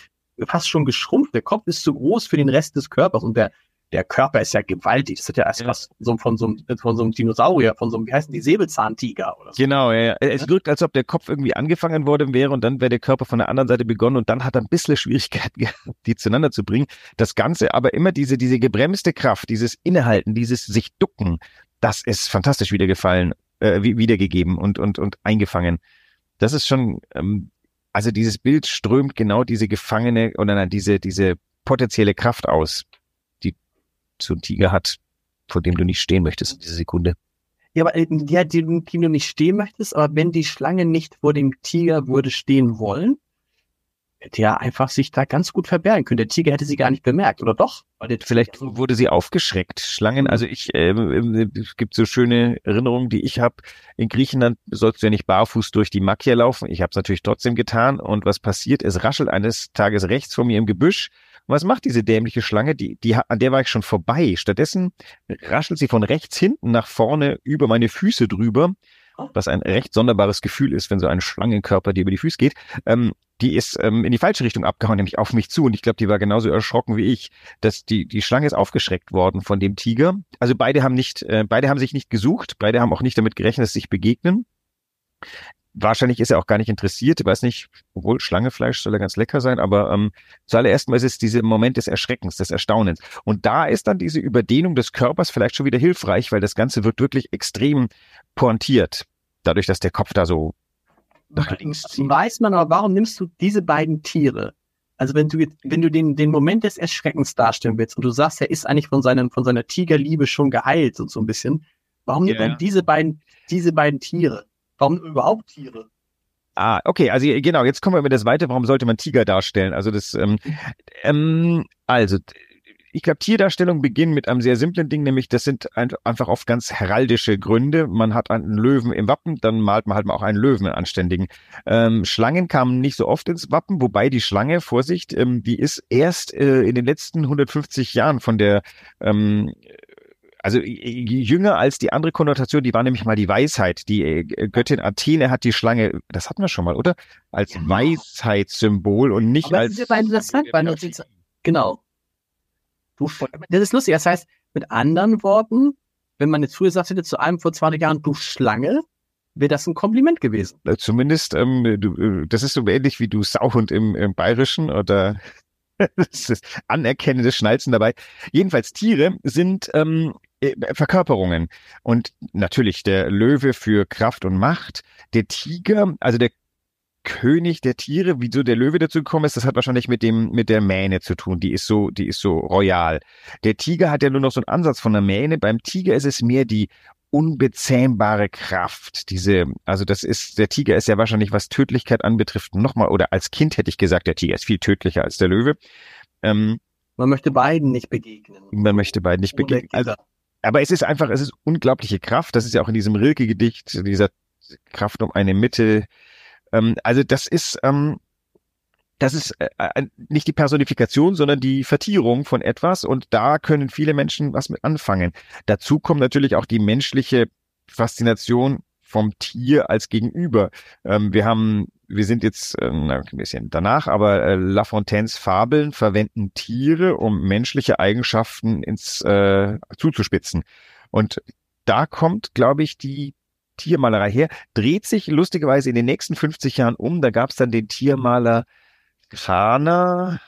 fast 0.46 0.68
schon 0.68 0.84
geschrumpft. 0.84 1.34
Der 1.34 1.42
Kopf 1.42 1.66
ist 1.66 1.82
zu 1.82 1.94
groß 1.94 2.26
für 2.26 2.36
den 2.36 2.48
Rest 2.48 2.76
des 2.76 2.88
Körpers 2.88 3.22
und 3.22 3.36
der, 3.36 3.52
der 3.92 4.04
Körper 4.04 4.40
ist 4.40 4.54
ja 4.54 4.62
gewaltig. 4.62 5.18
Das 5.18 5.28
hat 5.28 5.36
ja 5.36 5.44
erst 5.44 5.60
ja. 5.60 5.66
was 5.66 5.90
so, 5.98 6.16
von, 6.16 6.36
so, 6.36 6.54
von 6.80 6.96
so 6.96 7.02
einem 7.02 7.12
Dinosaurier, 7.12 7.74
von 7.76 7.90
so 7.90 7.96
einem, 7.96 8.06
wie 8.06 8.12
heißen 8.12 8.32
die, 8.32 8.40
Säbelzahntiger 8.40 9.36
oder 9.40 9.52
so. 9.52 9.62
Genau, 9.62 9.92
ja, 9.92 10.00
ja. 10.00 10.16
Es 10.20 10.48
wirkt, 10.48 10.68
als 10.68 10.82
ob 10.82 10.92
der 10.92 11.04
Kopf 11.04 11.28
irgendwie 11.28 11.54
angefangen 11.54 12.06
worden 12.06 12.32
wäre 12.32 12.52
und 12.52 12.62
dann 12.62 12.80
wäre 12.80 12.88
der 12.88 13.00
Körper 13.00 13.24
von 13.24 13.38
der 13.38 13.48
anderen 13.48 13.68
Seite 13.68 13.84
begonnen 13.84 14.16
und 14.16 14.28
dann 14.28 14.44
hat 14.44 14.54
er 14.54 14.62
ein 14.62 14.68
bisschen 14.68 14.96
Schwierigkeiten 14.96 15.60
gehabt, 15.60 15.78
die 16.06 16.14
zueinander 16.14 16.50
zu 16.50 16.64
bringen. 16.64 16.86
Das 17.16 17.34
Ganze, 17.34 17.74
aber 17.74 17.92
immer 17.94 18.12
diese, 18.12 18.38
diese 18.38 18.58
gebremste 18.58 19.12
Kraft, 19.12 19.48
dieses 19.48 19.76
Innehalten, 19.82 20.34
dieses 20.34 20.64
sich 20.66 20.90
ducken, 20.98 21.38
das 21.80 22.02
ist 22.02 22.28
fantastisch 22.28 22.72
wiedergefallen, 22.72 23.34
äh, 23.60 23.82
wiedergegeben 23.82 24.58
und, 24.58 24.78
und, 24.78 24.98
und 24.98 25.18
eingefangen. 25.22 25.78
Das 26.38 26.52
ist 26.52 26.66
schon, 26.66 27.00
ähm, 27.14 27.50
also 27.92 28.10
dieses 28.10 28.38
Bild 28.38 28.66
strömt 28.66 29.16
genau 29.16 29.44
diese 29.44 29.68
gefangene 29.68 30.32
oder 30.36 30.54
nein, 30.54 30.70
diese, 30.70 31.00
diese 31.00 31.34
potenzielle 31.64 32.14
Kraft 32.14 32.48
aus, 32.48 32.84
die 33.42 33.54
so 34.20 34.34
ein 34.34 34.40
Tiger 34.40 34.72
hat, 34.72 34.96
vor 35.48 35.62
dem 35.62 35.76
du 35.76 35.84
nicht 35.84 36.00
stehen 36.00 36.22
möchtest 36.22 36.54
in 36.54 36.58
dieser 36.60 36.74
Sekunde. 36.74 37.14
Ja, 37.72 37.84
aber 37.84 37.96
ja, 37.96 38.44
die, 38.44 38.82
die 38.82 38.98
du 38.98 39.08
nicht 39.08 39.28
stehen 39.28 39.56
möchtest, 39.56 39.94
aber 39.94 40.14
wenn 40.14 40.32
die 40.32 40.44
Schlange 40.44 40.84
nicht 40.84 41.16
vor 41.20 41.32
dem 41.32 41.52
Tiger 41.62 42.08
würde 42.08 42.30
stehen 42.30 42.78
wollen, 42.78 43.18
hätte 44.20 44.42
ja 44.42 44.56
einfach 44.56 44.90
sich 44.90 45.10
da 45.10 45.24
ganz 45.24 45.52
gut 45.52 45.66
verbergen 45.66 46.04
können. 46.04 46.18
Der 46.18 46.28
Tiger 46.28 46.52
hätte 46.52 46.66
sie 46.66 46.76
gar 46.76 46.90
nicht 46.90 47.02
bemerkt, 47.02 47.42
oder 47.42 47.54
doch? 47.54 47.84
Vielleicht 48.22 48.60
wurde 48.60 48.94
sie 48.94 49.08
aufgeschreckt. 49.08 49.80
Schlangen, 49.80 50.26
also 50.26 50.44
ich, 50.46 50.74
äh, 50.74 50.90
es 50.90 51.76
gibt 51.76 51.94
so 51.94 52.04
schöne 52.04 52.58
Erinnerungen, 52.62 53.08
die 53.08 53.24
ich 53.24 53.40
habe. 53.40 53.56
In 53.96 54.08
Griechenland 54.08 54.58
sollst 54.66 55.02
du 55.02 55.06
ja 55.06 55.10
nicht 55.10 55.26
barfuß 55.26 55.70
durch 55.70 55.88
die 55.90 56.00
Macchia 56.00 56.34
laufen. 56.34 56.70
Ich 56.70 56.82
habe 56.82 56.90
es 56.90 56.96
natürlich 56.96 57.22
trotzdem 57.22 57.54
getan. 57.54 57.98
Und 57.98 58.26
was 58.26 58.38
passiert? 58.38 58.82
Es 58.82 59.02
raschelt 59.04 59.30
eines 59.30 59.72
Tages 59.72 60.08
rechts 60.08 60.34
vor 60.34 60.44
mir 60.44 60.58
im 60.58 60.66
Gebüsch. 60.66 61.10
Was 61.46 61.64
macht 61.64 61.86
diese 61.86 62.04
dämliche 62.04 62.42
Schlange? 62.42 62.74
Die, 62.76 62.96
die, 63.02 63.14
an 63.14 63.38
der 63.38 63.52
war 63.52 63.62
ich 63.62 63.68
schon 63.68 63.82
vorbei. 63.82 64.34
Stattdessen 64.36 64.92
raschelt 65.28 65.78
sie 65.78 65.88
von 65.88 66.02
rechts 66.02 66.38
hinten 66.38 66.70
nach 66.70 66.86
vorne 66.86 67.38
über 67.42 67.68
meine 67.68 67.88
Füße 67.88 68.28
drüber 68.28 68.74
was 69.34 69.48
ein 69.48 69.60
recht 69.60 69.92
sonderbares 69.94 70.40
Gefühl 70.40 70.72
ist, 70.72 70.90
wenn 70.90 71.00
so 71.00 71.06
ein 71.06 71.20
Schlangenkörper 71.20 71.92
dir 71.92 72.02
über 72.02 72.10
die 72.10 72.18
Füße 72.18 72.38
geht. 72.38 72.54
Ähm, 72.86 73.12
die 73.40 73.56
ist 73.56 73.78
ähm, 73.80 74.04
in 74.04 74.12
die 74.12 74.18
falsche 74.18 74.44
Richtung 74.44 74.64
abgehauen, 74.64 74.96
nämlich 74.96 75.18
auf 75.18 75.32
mich 75.32 75.50
zu. 75.50 75.64
Und 75.64 75.74
ich 75.74 75.82
glaube, 75.82 75.96
die 75.96 76.08
war 76.08 76.18
genauso 76.18 76.50
erschrocken 76.50 76.96
wie 76.96 77.06
ich. 77.06 77.30
Dass 77.60 77.84
die, 77.84 78.06
die 78.06 78.22
Schlange 78.22 78.46
ist 78.46 78.52
aufgeschreckt 78.52 79.12
worden 79.12 79.40
von 79.40 79.60
dem 79.60 79.76
Tiger. 79.76 80.14
Also 80.38 80.54
beide 80.54 80.82
haben 80.82 80.94
nicht, 80.94 81.22
äh, 81.22 81.44
beide 81.48 81.68
haben 81.68 81.78
sich 81.78 81.94
nicht 81.94 82.10
gesucht, 82.10 82.54
beide 82.58 82.80
haben 82.80 82.92
auch 82.92 83.02
nicht 83.02 83.16
damit 83.16 83.36
gerechnet, 83.36 83.64
dass 83.64 83.72
sie 83.72 83.80
sich 83.80 83.88
begegnen. 83.88 84.46
Wahrscheinlich 85.72 86.18
ist 86.18 86.30
er 86.32 86.38
auch 86.38 86.46
gar 86.46 86.58
nicht 86.58 86.68
interessiert. 86.68 87.20
Ich 87.20 87.26
weiß 87.26 87.42
nicht, 87.42 87.68
obwohl 87.94 88.18
Schlangefleisch 88.18 88.82
soll 88.82 88.92
ja 88.92 88.98
ganz 88.98 89.16
lecker 89.16 89.40
sein, 89.40 89.60
aber 89.60 89.92
ähm, 89.92 90.10
zuallererst 90.46 90.88
mal 90.88 90.96
ist 90.96 91.04
es 91.04 91.18
dieser 91.18 91.42
Moment 91.44 91.76
des 91.76 91.86
Erschreckens, 91.86 92.36
des 92.36 92.50
Erstaunens. 92.50 93.00
Und 93.24 93.46
da 93.46 93.66
ist 93.66 93.86
dann 93.86 93.98
diese 93.98 94.18
Überdehnung 94.18 94.74
des 94.74 94.92
Körpers 94.92 95.30
vielleicht 95.30 95.54
schon 95.54 95.66
wieder 95.66 95.78
hilfreich, 95.78 96.32
weil 96.32 96.40
das 96.40 96.56
Ganze 96.56 96.82
wird 96.82 97.00
wirklich 97.00 97.32
extrem 97.32 97.88
pointiert. 98.34 99.06
Dadurch, 99.42 99.66
dass 99.66 99.80
der 99.80 99.90
Kopf 99.90 100.12
da 100.12 100.26
so 100.26 100.54
nach 101.30 101.58
links 101.58 101.82
zieht. 101.82 102.08
Weiß 102.08 102.40
man 102.40 102.54
aber, 102.54 102.70
warum 102.70 102.92
nimmst 102.92 103.18
du 103.20 103.28
diese 103.40 103.62
beiden 103.62 104.02
Tiere? 104.02 104.54
Also 104.96 105.14
wenn 105.14 105.28
du 105.28 105.38
jetzt, 105.38 105.56
wenn 105.64 105.80
du 105.80 105.90
den, 105.90 106.14
den 106.14 106.30
Moment 106.30 106.64
des 106.64 106.76
Erschreckens 106.76 107.34
darstellen 107.34 107.78
willst 107.78 107.96
und 107.96 108.04
du 108.04 108.10
sagst, 108.10 108.40
er 108.42 108.50
ist 108.50 108.66
eigentlich 108.66 108.88
von 108.88 109.00
seinem, 109.00 109.30
von 109.30 109.44
seiner 109.44 109.66
Tigerliebe 109.66 110.26
schon 110.26 110.50
geheilt 110.50 111.00
und 111.00 111.10
so 111.10 111.20
ein 111.20 111.26
bisschen, 111.26 111.64
warum 112.04 112.24
yeah. 112.24 112.38
nimmt 112.38 112.50
man 112.50 112.58
diese 112.58 112.82
beiden, 112.82 113.22
diese 113.48 113.72
beiden 113.72 114.00
Tiere? 114.00 114.44
Warum 114.76 114.98
überhaupt 114.98 115.46
Tiere? 115.46 115.88
Ah, 116.54 116.80
okay, 116.84 117.08
also 117.08 117.26
genau, 117.26 117.64
jetzt 117.64 117.80
kommen 117.80 117.96
wir 117.96 118.02
mit 118.02 118.12
das 118.12 118.26
weiter, 118.26 118.48
warum 118.50 118.66
sollte 118.66 118.84
man 118.84 118.98
Tiger 118.98 119.24
darstellen? 119.24 119.72
Also 119.72 119.90
das, 119.90 120.12
ähm, 120.12 120.38
ähm, 121.02 121.64
also 121.86 122.18
ich 122.92 123.02
glaube, 123.02 123.18
Tierdarstellung 123.18 123.82
beginnen 123.82 124.14
mit 124.14 124.28
einem 124.28 124.40
sehr 124.40 124.56
simplen 124.56 124.88
Ding, 124.88 125.02
nämlich 125.02 125.28
das 125.28 125.44
sind 125.44 125.68
einfach 125.76 126.28
oft 126.28 126.46
ganz 126.46 126.72
heraldische 126.72 127.38
Gründe. 127.38 127.86
Man 127.86 128.14
hat 128.14 128.30
einen 128.30 128.56
Löwen 128.56 128.92
im 128.92 129.08
Wappen, 129.08 129.36
dann 129.36 129.60
malt 129.60 129.86
man 129.86 129.96
halt 129.96 130.06
mal 130.06 130.14
auch 130.14 130.22
einen 130.22 130.38
Löwen, 130.38 130.66
einen 130.66 130.74
anständigen. 130.74 131.28
Ähm, 131.66 132.04
Schlangen 132.04 132.48
kamen 132.48 132.80
nicht 132.80 132.96
so 132.96 133.06
oft 133.06 133.28
ins 133.28 133.50
Wappen, 133.50 133.80
wobei 133.80 134.10
die 134.10 134.20
Schlange, 134.20 134.60
Vorsicht, 134.60 135.12
ähm, 135.12 135.42
die 135.42 135.58
ist 135.58 135.84
erst 135.88 136.34
äh, 136.34 136.62
in 136.62 136.74
den 136.74 136.84
letzten 136.84 137.20
150 137.20 137.94
Jahren 137.94 138.20
von 138.20 138.38
der 138.38 138.62
ähm, 139.00 139.52
also 140.42 140.58
jünger 140.58 141.58
als 141.58 141.78
die 141.78 141.92
andere 141.92 142.12
Konnotation, 142.12 142.62
die 142.62 142.72
war 142.72 142.82
nämlich 142.82 143.04
mal 143.04 143.14
die 143.14 143.28
Weisheit. 143.28 143.88
Die 143.88 144.02
äh, 144.02 144.24
Göttin 144.24 144.80
Athene 144.80 145.30
hat 145.30 145.44
die 145.44 145.52
Schlange, 145.52 146.00
das 146.08 146.30
hatten 146.30 146.42
wir 146.42 146.48
schon 146.48 146.64
mal, 146.64 146.76
oder? 146.76 146.94
Als 147.30 147.52
genau. 147.52 147.68
Weisheitssymbol 147.68 149.12
und 149.12 149.30
nicht 149.32 149.48
Aber 149.48 149.58
als. 149.58 149.76
Das 149.76 149.90
ist 149.90 149.96
interessant, 149.96 150.48
weil 150.52 150.74
genau 151.42 151.82
Du, 153.00 153.10
das 153.48 153.60
ist 153.60 153.72
lustig. 153.72 153.94
Das 153.94 154.06
heißt, 154.06 154.28
mit 154.52 154.70
anderen 154.70 155.22
Worten, 155.22 155.72
wenn 156.18 156.28
man 156.28 156.42
jetzt 156.42 156.54
früher 156.54 156.68
gesagt 156.68 156.90
hätte 156.90 157.02
zu 157.02 157.18
einem 157.18 157.40
vor 157.40 157.52
20 157.52 157.80
Jahren, 157.80 158.02
du 158.02 158.12
Schlange, 158.12 158.82
wäre 159.34 159.48
das 159.48 159.66
ein 159.66 159.74
Kompliment 159.74 160.20
gewesen. 160.20 160.60
Zumindest, 160.76 161.34
ähm, 161.34 161.76
du, 161.80 161.96
äh, 161.96 162.26
das 162.26 162.42
ist 162.42 162.52
so 162.52 162.66
ähnlich 162.68 163.00
wie 163.00 163.08
du 163.08 163.22
Sauhund 163.22 163.70
im, 163.70 163.96
im 163.96 164.14
Bayerischen 164.14 164.70
oder 164.70 165.18
das 165.96 166.28
ist 166.28 166.60
anerkennendes 166.68 167.36
Schnalzen 167.36 167.72
dabei. 167.72 167.94
Jedenfalls 168.32 168.72
Tiere 168.72 169.16
sind 169.22 169.70
ähm, 169.72 170.14
äh, 170.40 170.54
Verkörperungen. 170.74 171.48
Und 171.82 172.12
natürlich 172.32 172.82
der 172.82 173.10
Löwe 173.10 173.54
für 173.54 173.86
Kraft 173.86 174.26
und 174.26 174.36
Macht, 174.36 174.82
der 175.14 175.26
Tiger, 175.26 175.94
also 176.00 176.18
der 176.18 176.30
König 177.02 177.60
der 177.60 177.76
Tiere, 177.76 178.20
wieso 178.20 178.42
der 178.42 178.56
Löwe 178.56 178.78
dazu 178.78 178.98
gekommen 178.98 179.24
ist, 179.24 179.36
das 179.36 179.44
hat 179.44 179.54
wahrscheinlich 179.54 179.88
mit 179.88 180.02
dem, 180.02 180.30
mit 180.30 180.48
der 180.48 180.60
Mähne 180.60 181.00
zu 181.00 181.14
tun. 181.14 181.40
Die 181.40 181.52
ist 181.52 181.66
so, 181.66 181.90
die 181.90 182.06
ist 182.06 182.20
so 182.20 182.38
royal. 182.38 183.00
Der 183.44 183.56
Tiger 183.56 183.90
hat 183.90 184.02
ja 184.02 184.10
nur 184.10 184.20
noch 184.20 184.32
so 184.32 184.40
einen 184.40 184.48
Ansatz 184.48 184.80
von 184.80 184.92
der 184.92 185.02
Mähne. 185.02 185.38
Beim 185.38 185.62
Tiger 185.62 185.94
ist 185.94 186.04
es 186.04 186.22
mehr 186.22 186.44
die 186.44 186.68
unbezähmbare 187.10 188.28
Kraft. 188.28 189.10
Diese, 189.10 189.46
also 189.64 189.84
das 189.84 190.02
ist, 190.02 190.38
der 190.38 190.48
Tiger 190.48 190.76
ist 190.76 190.88
ja 190.88 190.96
wahrscheinlich, 190.96 191.32
was 191.32 191.48
Tödlichkeit 191.48 192.04
anbetrifft, 192.04 192.54
nochmal, 192.54 192.88
oder 192.88 193.12
als 193.12 193.30
Kind 193.30 193.56
hätte 193.56 193.68
ich 193.68 193.78
gesagt, 193.78 194.06
der 194.06 194.14
Tiger 194.14 194.34
ist 194.34 194.44
viel 194.44 194.58
tödlicher 194.58 195.02
als 195.02 195.16
der 195.16 195.28
Löwe. 195.28 195.56
Ähm, 196.22 196.60
man 196.96 197.08
möchte 197.08 197.30
beiden 197.30 197.72
nicht 197.72 197.90
begegnen. 197.90 198.42
Man 198.50 198.76
möchte 198.76 199.00
beiden 199.00 199.22
nicht 199.22 199.36
begegnen. 199.36 199.70
Also, 199.72 199.94
aber 200.42 200.60
es 200.62 200.70
ist 200.70 200.84
einfach, 200.84 201.10
es 201.10 201.20
ist 201.20 201.32
unglaubliche 201.44 201.98
Kraft. 201.98 202.36
Das 202.36 202.44
ist 202.44 202.54
ja 202.54 202.62
auch 202.62 202.68
in 202.68 202.74
diesem 202.74 202.94
Rilke-Gedicht, 202.94 203.86
dieser 203.86 204.10
Kraft 204.72 205.02
um 205.02 205.10
eine 205.12 205.34
Mitte. 205.34 205.86
Ähm, 206.52 206.76
also 206.84 207.02
das 207.02 207.26
ist, 207.26 207.58
ähm, 207.62 207.98
das 208.98 209.14
ist 209.14 209.34
äh, 209.38 209.48
äh, 209.58 209.86
nicht 210.08 210.26
die 210.26 210.32
Personifikation, 210.32 211.14
sondern 211.14 211.40
die 211.40 211.64
Vertierung 211.64 212.24
von 212.24 212.42
etwas 212.42 212.84
und 212.84 213.06
da 213.10 213.38
können 213.38 213.70
viele 213.70 213.94
Menschen 213.94 214.32
was 214.32 214.50
mit 214.50 214.62
anfangen. 214.62 215.12
Dazu 215.46 215.80
kommt 215.80 216.00
natürlich 216.00 216.36
auch 216.36 216.44
die 216.44 216.58
menschliche 216.58 217.28
Faszination 217.68 218.60
vom 218.90 219.16
Tier 219.18 219.70
als 219.70 219.88
Gegenüber. 219.88 220.50
Ähm, 220.84 221.12
wir 221.12 221.24
haben, 221.24 221.68
wir 221.86 222.04
sind 222.04 222.24
jetzt 222.24 222.60
äh, 222.60 222.66
ein 222.66 223.04
bisschen 223.12 223.48
danach, 223.48 223.86
aber 223.86 224.22
äh, 224.24 224.34
La 224.34 224.64
Fontaines 224.64 225.16
Fabeln 225.16 225.72
verwenden 225.72 226.34
Tiere, 226.34 226.96
um 226.96 227.22
menschliche 227.22 227.78
Eigenschaften 227.78 228.62
ins 228.62 229.00
äh, 229.02 229.58
zuzuspitzen. 229.78 230.42
Und 230.90 231.22
da 231.64 231.86
kommt, 231.86 232.34
glaube 232.34 232.64
ich, 232.64 232.78
die 232.78 233.14
Tiermalerei 233.60 234.10
her, 234.10 234.28
dreht 234.54 234.86
sich 234.86 235.06
lustigerweise 235.06 235.68
in 235.68 235.74
den 235.74 235.84
nächsten 235.84 236.16
50 236.16 236.56
Jahren 236.56 236.74
um. 236.74 237.00
Da 237.00 237.10
gab 237.10 237.30
es 237.30 237.36
dann 237.36 237.50
den 237.50 237.68
Tiermaler 237.68 238.44
Kraner, 239.10 240.20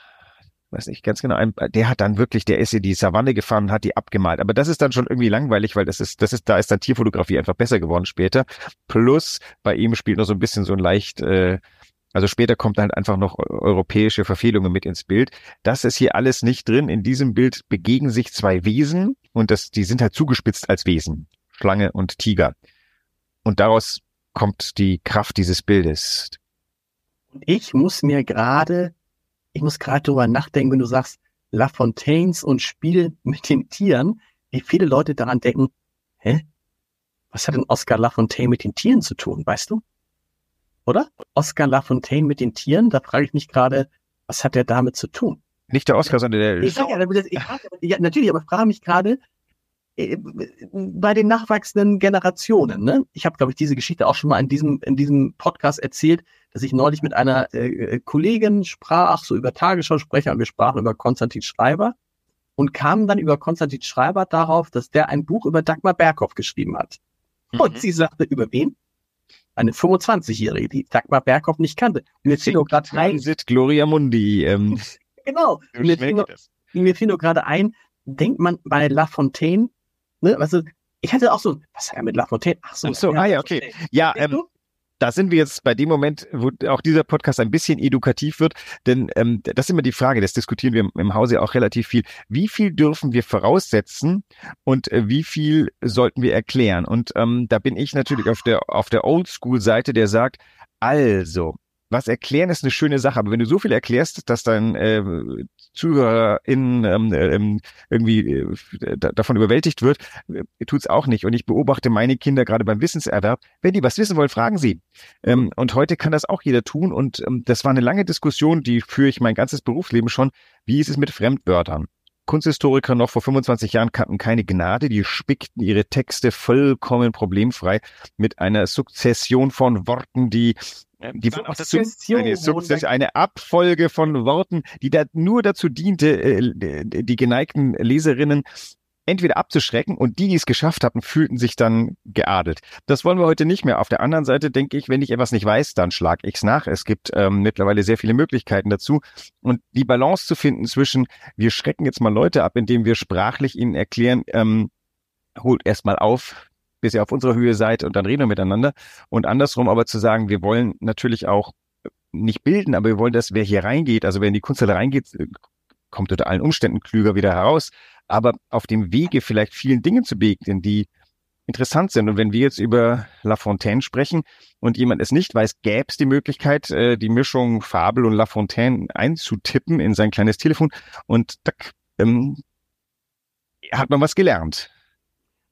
weiß 0.71 0.87
nicht 0.87 1.03
ganz 1.03 1.21
genau, 1.21 1.39
der 1.69 1.89
hat 1.89 2.01
dann 2.01 2.17
wirklich, 2.17 2.45
der 2.45 2.59
ist 2.59 2.73
in 2.73 2.81
die 2.81 2.93
Savanne 2.93 3.33
gefahren 3.33 3.71
hat 3.71 3.83
die 3.83 3.95
abgemalt. 3.95 4.39
Aber 4.39 4.53
das 4.53 4.67
ist 4.67 4.81
dann 4.81 4.91
schon 4.91 5.07
irgendwie 5.07 5.29
langweilig, 5.29 5.75
weil 5.75 5.85
das 5.85 5.99
ist, 5.99 6.21
das 6.21 6.33
ist, 6.33 6.49
da 6.49 6.57
ist 6.57 6.71
dann 6.71 6.79
Tierfotografie 6.79 7.37
einfach 7.37 7.53
besser 7.53 7.79
geworden 7.79 8.05
später. 8.05 8.45
Plus 8.87 9.39
bei 9.63 9.75
ihm 9.75 9.95
spielt 9.95 10.17
noch 10.17 10.25
so 10.25 10.33
ein 10.33 10.39
bisschen 10.39 10.65
so 10.65 10.73
ein 10.73 10.79
leicht, 10.79 11.21
äh, 11.21 11.59
also 12.11 12.27
später 12.27 12.55
kommt 12.55 12.77
dann 12.77 12.91
einfach 12.91 13.17
noch 13.17 13.37
europäische 13.39 14.25
Verfehlungen 14.25 14.71
mit 14.71 14.85
ins 14.85 15.03
Bild. 15.03 15.31
Das 15.63 15.83
ist 15.83 15.95
hier 15.95 16.15
alles 16.15 16.43
nicht 16.43 16.67
drin. 16.67 16.89
In 16.89 17.03
diesem 17.03 17.33
Bild 17.33 17.61
begegnen 17.69 18.11
sich 18.11 18.31
zwei 18.33 18.65
Wesen 18.65 19.15
und 19.31 19.49
das, 19.49 19.71
die 19.71 19.83
sind 19.83 20.01
halt 20.01 20.13
zugespitzt 20.13 20.69
als 20.69 20.85
Wesen. 20.85 21.27
Schlange 21.51 21.91
und 21.91 22.17
Tiger. 22.17 22.53
Und 23.43 23.59
daraus 23.59 23.99
kommt 24.33 24.77
die 24.77 24.99
Kraft 24.99 25.37
dieses 25.37 25.61
Bildes. 25.61 26.31
Und 27.33 27.43
ich 27.45 27.73
muss 27.73 28.03
mir 28.03 28.23
gerade, 28.23 28.93
ich 29.53 29.61
muss 29.61 29.79
gerade 29.79 30.03
darüber 30.03 30.27
nachdenken, 30.27 30.71
wenn 30.71 30.79
du 30.79 30.85
sagst, 30.85 31.19
La 31.51 31.67
Fontaines 31.67 32.43
und 32.43 32.61
Spiel 32.61 33.15
mit 33.23 33.49
den 33.49 33.69
Tieren, 33.69 34.21
wie 34.49 34.61
viele 34.61 34.85
Leute 34.85 35.15
daran 35.15 35.39
denken, 35.39 35.69
hä? 36.17 36.45
Was 37.29 37.47
hat 37.47 37.55
denn 37.55 37.65
Oscar 37.67 37.97
Lafontaine 37.97 38.49
mit 38.49 38.63
den 38.63 38.75
Tieren 38.75 39.01
zu 39.01 39.15
tun, 39.15 39.43
weißt 39.45 39.71
du? 39.71 39.81
Oder? 40.85 41.09
Oscar 41.33 41.67
Lafontaine 41.67 42.27
mit 42.27 42.39
den 42.39 42.53
Tieren, 42.53 42.89
da 42.91 42.99
frage 42.99 43.25
ich 43.25 43.33
mich 43.33 43.47
gerade, 43.47 43.89
was 44.27 44.43
hat 44.43 44.55
der 44.55 44.63
damit 44.63 44.95
zu 44.95 45.07
tun? 45.07 45.41
Nicht 45.67 45.87
der 45.87 45.97
Oscar, 45.97 46.19
sondern 46.19 46.41
der. 46.41 46.61
Ich, 46.61 46.75
ja, 46.75 46.85
ich, 47.81 47.89
ja, 47.89 47.97
natürlich, 47.99 48.29
aber 48.29 48.41
frage 48.41 48.67
mich 48.67 48.81
gerade, 48.81 49.19
bei 49.95 51.13
den 51.13 51.27
nachwachsenden 51.27 51.99
Generationen. 51.99 52.83
Ne? 52.83 53.05
Ich 53.13 53.25
habe, 53.25 53.37
glaube 53.37 53.51
ich, 53.51 53.55
diese 53.55 53.75
Geschichte 53.75 54.07
auch 54.07 54.15
schon 54.15 54.31
mal 54.31 54.39
in 54.39 54.49
diesem, 54.49 54.79
in 54.83 54.95
diesem 54.95 55.35
Podcast 55.37 55.79
erzählt, 55.79 56.23
dass 56.51 56.63
ich 56.63 56.73
neulich 56.73 57.03
mit 57.03 57.13
einer 57.13 57.53
äh, 57.53 57.99
Kollegin 57.99 58.63
sprach, 58.63 59.23
so 59.23 59.35
über 59.35 59.53
Tagesschausprecher, 59.53 60.31
und 60.31 60.39
wir 60.39 60.47
sprachen 60.47 60.79
über 60.79 60.95
Konstantin 60.95 61.43
Schreiber 61.43 61.93
und 62.55 62.73
kamen 62.73 63.07
dann 63.07 63.19
über 63.19 63.37
Konstantin 63.37 63.81
Schreiber 63.81 64.25
darauf, 64.25 64.71
dass 64.71 64.89
der 64.89 65.09
ein 65.09 65.25
Buch 65.25 65.45
über 65.45 65.61
Dagmar 65.61 65.93
Berghoff 65.93 66.33
geschrieben 66.33 66.75
hat. 66.75 66.97
Mhm. 67.51 67.61
Und 67.61 67.79
sie 67.79 67.91
sagte, 67.91 68.23
über 68.23 68.51
wen? 68.51 68.75
Eine 69.55 69.71
25-Jährige, 69.71 70.69
die 70.69 70.85
Dagmar 70.89 71.21
Berghoff 71.21 71.59
nicht 71.59 71.77
kannte. 71.77 72.03
Mir 72.23 72.39
fiel 72.39 72.53
nur 72.53 72.65
gerade 72.65 72.89
ein. 72.93 73.21
Gloria 73.45 73.85
Mundi. 73.85 74.43
Ähm, 74.45 74.79
genau. 75.25 75.61
Mir 75.77 75.97
fiel, 75.99 76.13
nur, 76.13 76.25
mir 76.73 76.95
fiel 76.95 77.07
nur 77.07 77.19
gerade 77.19 77.45
ein, 77.45 77.75
denkt 78.05 78.39
man 78.39 78.57
bei 78.63 78.87
La 78.87 79.05
Fontaine 79.05 79.69
Ne? 80.23 80.37
Du, 80.49 80.63
ich 81.01 81.13
hatte 81.13 81.31
auch 81.33 81.39
so, 81.39 81.59
was 81.73 81.89
hat 81.89 81.97
er 81.97 82.03
mit 82.03 82.15
Lafontaine? 82.15 82.57
Ach 82.61 82.75
so, 82.75 82.87
Ach 82.87 82.95
so 82.95 83.11
ah 83.11 83.25
ja, 83.25 83.39
okay. 83.39 83.73
Ja, 83.91 84.13
ähm, 84.15 84.41
da 84.99 85.11
sind 85.11 85.31
wir 85.31 85.39
jetzt 85.39 85.65
bei 85.65 85.75
dem 85.75 85.89
Moment, 85.89 86.27
wo 86.31 86.49
auch 86.69 86.79
dieser 86.79 87.03
Podcast 87.03 87.41
ein 87.41 87.51
bisschen 87.51 87.77
edukativ 87.77 88.39
wird, 88.39 88.53
denn 88.85 89.11
ähm, 89.17 89.41
das 89.43 89.65
ist 89.65 89.71
immer 89.71 89.81
die 89.81 89.91
Frage, 89.91 90.21
das 90.21 90.31
diskutieren 90.31 90.73
wir 90.73 90.89
im 90.97 91.13
Hause 91.13 91.41
auch 91.41 91.55
relativ 91.55 91.87
viel. 91.87 92.03
Wie 92.29 92.47
viel 92.47 92.71
dürfen 92.71 93.11
wir 93.11 93.23
voraussetzen 93.23 94.23
und 94.63 94.89
äh, 94.93 95.09
wie 95.09 95.23
viel 95.23 95.71
sollten 95.81 96.21
wir 96.21 96.33
erklären? 96.33 96.85
Und 96.85 97.11
ähm, 97.17 97.47
da 97.49 97.59
bin 97.59 97.75
ich 97.75 97.93
natürlich 97.93 98.29
auf 98.29 98.43
der 98.43 98.69
auf 98.69 98.89
der 98.89 99.03
Oldschool-Seite, 99.03 99.91
der 99.91 100.07
sagt, 100.07 100.37
also 100.79 101.55
was 101.93 102.07
erklären 102.07 102.49
ist 102.49 102.63
eine 102.63 102.71
schöne 102.71 102.99
Sache, 102.99 103.19
aber 103.19 103.31
wenn 103.31 103.39
du 103.39 103.45
so 103.45 103.59
viel 103.59 103.71
erklärst, 103.71 104.29
dass 104.29 104.43
dein 104.43 104.75
äh, 104.75 105.01
ZuhörerInnen 105.73 106.83
ähm, 106.83 107.13
ähm, 107.13 107.59
irgendwie 107.89 108.19
äh, 108.29 108.97
davon 108.97 109.37
überwältigt 109.37 109.81
wird, 109.81 109.99
äh, 110.27 110.43
tut's 110.65 110.87
auch 110.87 111.07
nicht. 111.07 111.25
Und 111.25 111.33
ich 111.33 111.45
beobachte 111.45 111.89
meine 111.89 112.17
Kinder 112.17 112.43
gerade 112.43 112.65
beim 112.65 112.81
Wissenserwerb. 112.81 113.39
Wenn 113.61 113.73
die 113.73 113.83
was 113.83 113.97
wissen 113.97 114.17
wollen, 114.17 114.29
fragen 114.29 114.57
sie. 114.57 114.81
Ähm, 115.23 115.51
und 115.55 115.75
heute 115.75 115.95
kann 115.95 116.11
das 116.11 116.25
auch 116.25 116.41
jeder 116.41 116.63
tun. 116.63 116.91
Und 116.91 117.23
ähm, 117.25 117.43
das 117.45 117.63
war 117.63 117.71
eine 117.71 117.81
lange 117.81 118.03
Diskussion, 118.03 118.61
die 118.61 118.81
führe 118.81 119.07
ich 119.07 119.21
mein 119.21 119.35
ganzes 119.35 119.61
Berufsleben 119.61 120.09
schon. 120.09 120.31
Wie 120.65 120.79
ist 120.79 120.89
es 120.89 120.97
mit 120.97 121.11
Fremdwörtern? 121.11 121.87
Kunsthistoriker 122.25 122.95
noch 122.95 123.09
vor 123.09 123.21
25 123.21 123.73
Jahren 123.73 123.91
kannten 123.91 124.17
keine 124.17 124.45
Gnade, 124.45 124.87
die 124.87 125.03
spickten 125.03 125.61
ihre 125.61 125.85
Texte 125.85 126.31
vollkommen 126.31 127.11
problemfrei 127.11 127.81
mit 128.15 128.39
einer 128.39 128.65
Sukzession 128.65 129.51
von 129.51 129.87
Worten, 129.87 130.29
die 130.29 130.55
die 131.13 131.31
waren 131.33 131.45
auch 131.45 131.55
dazu, 131.55 131.77
eine, 131.77 132.35
Sukzession, 132.35 132.89
eine 132.89 133.15
Abfolge 133.15 133.89
von 133.89 134.25
Worten, 134.25 134.63
die 134.81 134.89
da 134.89 135.03
nur 135.13 135.41
dazu 135.41 135.69
diente, 135.69 136.21
äh, 136.21 136.83
die 136.85 137.15
geneigten 137.15 137.73
Leserinnen 137.73 138.43
entweder 139.05 139.37
abzuschrecken 139.37 139.97
und 139.97 140.19
die, 140.19 140.29
die 140.29 140.35
es 140.35 140.45
geschafft 140.45 140.83
hatten, 140.83 141.01
fühlten 141.01 141.37
sich 141.37 141.55
dann 141.55 141.97
geadelt. 142.05 142.59
Das 142.85 143.03
wollen 143.03 143.19
wir 143.19 143.25
heute 143.25 143.45
nicht 143.45 143.65
mehr. 143.65 143.79
Auf 143.79 143.89
der 143.89 143.99
anderen 143.99 144.25
Seite 144.25 144.49
denke 144.49 144.77
ich, 144.77 144.87
wenn 144.87 145.01
ich 145.01 145.11
etwas 145.11 145.31
nicht 145.31 145.45
weiß, 145.45 145.73
dann 145.73 145.91
schlag 145.91 146.19
ich's 146.23 146.43
nach. 146.43 146.67
Es 146.67 146.85
gibt 146.85 147.11
ähm, 147.13 147.41
mittlerweile 147.41 147.83
sehr 147.83 147.97
viele 147.97 148.13
Möglichkeiten 148.13 148.69
dazu. 148.69 149.01
Und 149.41 149.61
die 149.71 149.83
Balance 149.83 150.25
zu 150.25 150.35
finden 150.35 150.65
zwischen, 150.65 151.07
wir 151.35 151.51
schrecken 151.51 151.85
jetzt 151.85 152.01
mal 152.01 152.13
Leute 152.13 152.43
ab, 152.43 152.55
indem 152.55 152.85
wir 152.85 152.95
sprachlich 152.95 153.57
ihnen 153.57 153.75
erklären, 153.75 154.23
ähm, 154.27 154.69
holt 155.37 155.61
erstmal 155.65 155.97
auf, 155.97 156.47
bis 156.83 156.93
ihr 156.93 157.01
auf 157.01 157.11
unserer 157.11 157.33
Höhe 157.33 157.55
seid 157.55 157.83
und 157.83 157.95
dann 157.95 158.05
reden 158.05 158.21
wir 158.21 158.27
miteinander. 158.27 158.73
Und 159.09 159.25
andersrum 159.25 159.67
aber 159.67 159.85
zu 159.85 159.97
sagen, 159.97 160.29
wir 160.29 160.41
wollen 160.43 160.75
natürlich 160.79 161.27
auch 161.27 161.51
nicht 162.11 162.43
bilden, 162.43 162.75
aber 162.75 162.89
wir 162.89 162.99
wollen, 162.99 163.13
dass 163.13 163.33
wer 163.33 163.43
hier 163.43 163.63
reingeht, 163.63 164.05
also 164.05 164.21
wer 164.21 164.27
in 164.27 164.35
die 164.35 164.41
Kunsthalle 164.41 164.75
reingeht, 164.75 165.17
kommt 165.89 166.11
unter 166.11 166.27
allen 166.27 166.41
Umständen 166.41 166.79
klüger 166.79 167.15
wieder 167.15 167.31
heraus 167.33 167.71
aber 168.07 168.33
auf 168.49 168.67
dem 168.67 168.91
Wege 168.91 169.21
vielleicht 169.21 169.53
vielen 169.53 169.81
Dingen 169.81 170.03
zu 170.03 170.17
begegnen, 170.17 170.61
die 170.61 170.87
interessant 171.45 171.91
sind. 171.91 172.09
Und 172.09 172.17
wenn 172.17 172.31
wir 172.31 172.41
jetzt 172.41 172.59
über 172.59 173.07
La 173.21 173.35
Fontaine 173.35 173.81
sprechen 173.81 174.23
und 174.59 174.77
jemand 174.77 175.01
es 175.01 175.11
nicht 175.11 175.33
weiß, 175.35 175.61
gäbe 175.61 175.85
es 175.87 175.97
die 175.97 176.05
Möglichkeit, 176.05 176.69
äh, 176.71 176.97
die 176.97 177.09
Mischung 177.09 177.61
Fabel 177.61 178.05
und 178.05 178.13
La 178.13 178.25
Fontaine 178.25 178.87
einzutippen 178.93 179.79
in 179.79 179.93
sein 179.93 180.11
kleines 180.11 180.37
Telefon 180.37 180.69
und 181.05 181.35
da 181.43 181.51
ähm, 181.97 182.37
hat 183.71 183.89
man 183.89 184.01
was 184.01 184.15
gelernt. 184.15 184.69